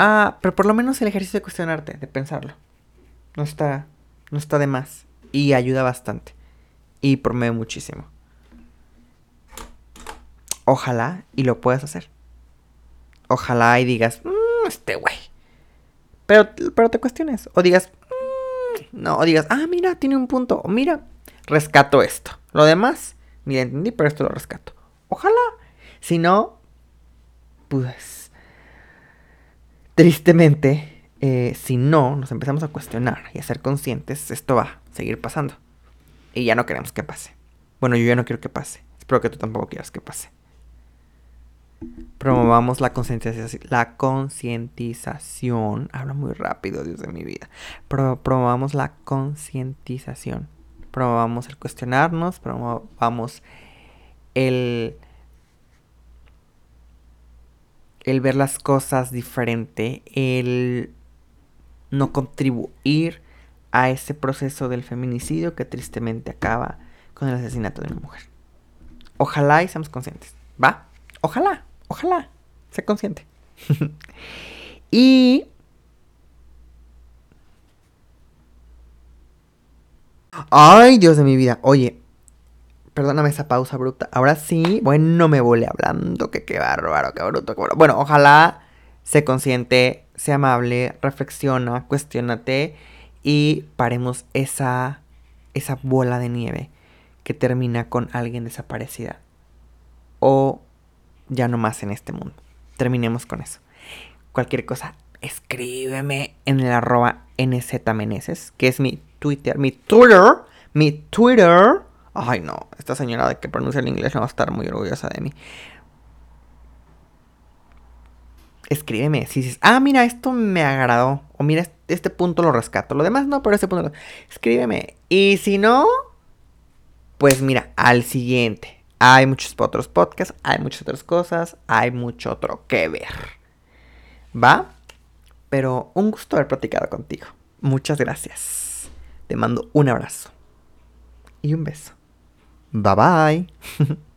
Ah, 0.00 0.38
pero 0.40 0.54
por 0.54 0.64
lo 0.64 0.74
menos 0.74 1.02
el 1.02 1.08
ejercicio 1.08 1.38
de 1.38 1.42
cuestionarte, 1.42 1.94
de 1.94 2.06
pensarlo. 2.06 2.54
No 3.34 3.42
está, 3.42 3.88
no 4.30 4.38
está 4.38 4.60
de 4.60 4.68
más. 4.68 5.06
Y 5.32 5.54
ayuda 5.54 5.82
bastante. 5.82 6.36
Y 7.00 7.16
promueve 7.16 7.50
muchísimo. 7.50 8.04
Ojalá 10.64 11.24
y 11.34 11.42
lo 11.42 11.60
puedas 11.60 11.82
hacer. 11.82 12.10
Ojalá 13.26 13.80
y 13.80 13.84
digas, 13.84 14.20
mmm, 14.22 14.68
este 14.68 14.94
güey. 14.94 15.16
Pero, 16.26 16.48
pero 16.76 16.90
te 16.90 17.00
cuestiones. 17.00 17.50
O 17.54 17.62
digas, 17.62 17.90
mmm, 18.04 19.02
no, 19.02 19.18
o 19.18 19.24
digas, 19.24 19.48
ah, 19.50 19.66
mira, 19.68 19.96
tiene 19.96 20.16
un 20.16 20.28
punto. 20.28 20.60
O 20.62 20.68
mira, 20.68 21.00
rescato 21.46 22.02
esto. 22.02 22.38
Lo 22.52 22.64
demás, 22.66 23.16
mira, 23.44 23.62
entendí, 23.62 23.90
pero 23.90 24.06
esto 24.06 24.22
lo 24.22 24.30
rescato. 24.30 24.74
Ojalá. 25.08 25.34
Si 25.98 26.18
no, 26.18 26.60
pues, 27.66 28.17
tristemente, 29.98 31.02
eh, 31.20 31.54
si 31.56 31.76
no 31.76 32.14
nos 32.14 32.30
empezamos 32.30 32.62
a 32.62 32.68
cuestionar 32.68 33.24
y 33.34 33.40
a 33.40 33.42
ser 33.42 33.60
conscientes, 33.60 34.30
esto 34.30 34.54
va 34.54 34.62
a 34.62 34.78
seguir 34.92 35.20
pasando. 35.20 35.54
Y 36.34 36.44
ya 36.44 36.54
no 36.54 36.66
queremos 36.66 36.92
que 36.92 37.02
pase. 37.02 37.34
Bueno, 37.80 37.96
yo 37.96 38.04
ya 38.04 38.14
no 38.14 38.24
quiero 38.24 38.40
que 38.40 38.48
pase. 38.48 38.84
Espero 39.00 39.20
que 39.20 39.28
tú 39.28 39.38
tampoco 39.38 39.66
quieras 39.66 39.90
que 39.90 40.00
pase. 40.00 40.30
Promovamos 42.16 42.80
la 42.80 42.92
concientización. 42.92 43.60
La 43.70 43.96
concientización. 43.96 45.88
Habla 45.92 46.14
muy 46.14 46.32
rápido, 46.32 46.84
Dios 46.84 47.00
de 47.00 47.08
mi 47.08 47.24
vida. 47.24 47.50
promovamos 47.88 48.74
la 48.74 48.92
concientización. 49.02 50.46
Promovamos 50.92 51.48
el 51.48 51.56
cuestionarnos. 51.56 52.38
Promovamos 52.38 53.42
el. 54.36 54.94
El 58.10 58.22
ver 58.22 58.36
las 58.36 58.58
cosas 58.58 59.10
diferente. 59.12 60.02
El 60.14 60.90
no 61.90 62.10
contribuir 62.10 63.20
a 63.70 63.90
ese 63.90 64.14
proceso 64.14 64.70
del 64.70 64.82
feminicidio 64.82 65.54
que 65.54 65.66
tristemente 65.66 66.30
acaba 66.30 66.78
con 67.12 67.28
el 67.28 67.34
asesinato 67.34 67.82
de 67.82 67.92
una 67.92 68.00
mujer. 68.00 68.22
Ojalá 69.18 69.62
y 69.62 69.68
seamos 69.68 69.90
conscientes. 69.90 70.32
¿Va? 70.62 70.86
Ojalá, 71.20 71.64
ojalá. 71.88 72.30
Sé 72.70 72.82
consciente. 72.82 73.26
y... 74.90 75.46
Ay, 80.50 80.96
Dios 80.96 81.18
de 81.18 81.24
mi 81.24 81.36
vida. 81.36 81.58
Oye, 81.60 82.00
perdóname 82.98 83.28
esa 83.28 83.46
pausa 83.46 83.76
bruta. 83.76 84.08
Ahora 84.10 84.34
sí, 84.34 84.80
bueno, 84.82 85.28
me 85.28 85.40
volé 85.40 85.68
hablando. 85.68 86.32
Que 86.32 86.44
qué 86.44 86.58
bárbaro, 86.58 87.14
qué 87.14 87.22
bruto, 87.22 87.54
qué 87.54 87.60
bruto. 87.62 87.76
Bueno, 87.76 87.96
ojalá 87.96 88.62
sé 89.04 89.22
consciente, 89.22 90.04
sea 90.16 90.34
amable, 90.34 90.98
reflexiona, 91.00 91.86
cuestionate 91.86 92.74
y 93.22 93.66
paremos 93.76 94.24
esa, 94.34 95.00
esa 95.54 95.78
bola 95.84 96.18
de 96.18 96.28
nieve 96.28 96.70
que 97.22 97.34
termina 97.34 97.88
con 97.88 98.08
alguien 98.12 98.42
desaparecida. 98.42 99.20
O 100.18 100.60
ya 101.28 101.46
no 101.46 101.56
más 101.56 101.84
en 101.84 101.92
este 101.92 102.10
mundo. 102.10 102.34
Terminemos 102.78 103.26
con 103.26 103.42
eso. 103.42 103.60
Cualquier 104.32 104.66
cosa, 104.66 104.96
escríbeme 105.20 106.34
en 106.46 106.58
el 106.58 106.72
arroba 106.72 107.26
nzmeneses, 107.38 108.52
que 108.56 108.66
es 108.66 108.80
mi 108.80 109.00
Twitter, 109.20 109.56
mi 109.56 109.70
Twitter, 109.70 110.24
mi 110.72 110.90
Twitter. 110.90 111.86
Ay 112.14 112.40
no, 112.40 112.68
esta 112.78 112.94
señora 112.94 113.28
de 113.28 113.38
que 113.38 113.48
pronuncia 113.48 113.80
el 113.80 113.88
inglés 113.88 114.14
no 114.14 114.20
va 114.20 114.26
a 114.26 114.28
estar 114.28 114.50
muy 114.50 114.66
orgullosa 114.66 115.08
de 115.08 115.20
mí 115.20 115.32
escríbeme. 118.68 119.26
Si 119.26 119.40
dices, 119.40 119.58
ah, 119.60 119.80
mira, 119.80 120.04
esto 120.04 120.32
me 120.32 120.62
agradó. 120.62 121.22
O 121.36 121.44
mira, 121.44 121.66
este 121.88 122.10
punto 122.10 122.42
lo 122.42 122.52
rescato. 122.52 122.94
Lo 122.94 123.04
demás 123.04 123.26
no, 123.26 123.42
pero 123.42 123.54
este 123.54 123.68
punto 123.68 123.88
lo... 123.88 123.92
Escríbeme. 124.30 124.96
Y 125.08 125.38
si 125.38 125.58
no, 125.58 125.86
pues 127.16 127.42
mira, 127.42 127.72
al 127.76 128.02
siguiente. 128.04 128.84
Hay 129.00 129.26
muchos 129.26 129.54
otros 129.58 129.86
podcasts, 129.88 130.34
hay 130.42 130.58
muchas 130.58 130.82
otras 130.82 131.04
cosas, 131.04 131.56
hay 131.68 131.92
mucho 131.92 132.32
otro 132.32 132.64
que 132.66 132.88
ver. 132.88 133.38
¿Va? 134.36 134.72
Pero 135.48 135.92
un 135.94 136.10
gusto 136.10 136.36
haber 136.36 136.48
platicado 136.48 136.88
contigo. 136.88 137.26
Muchas 137.60 137.98
gracias. 137.98 138.88
Te 139.28 139.36
mando 139.36 139.70
un 139.72 139.88
abrazo. 139.88 140.30
Y 141.42 141.54
un 141.54 141.64
beso. 141.64 141.97
Bye 142.72 142.94
bye. 142.94 143.46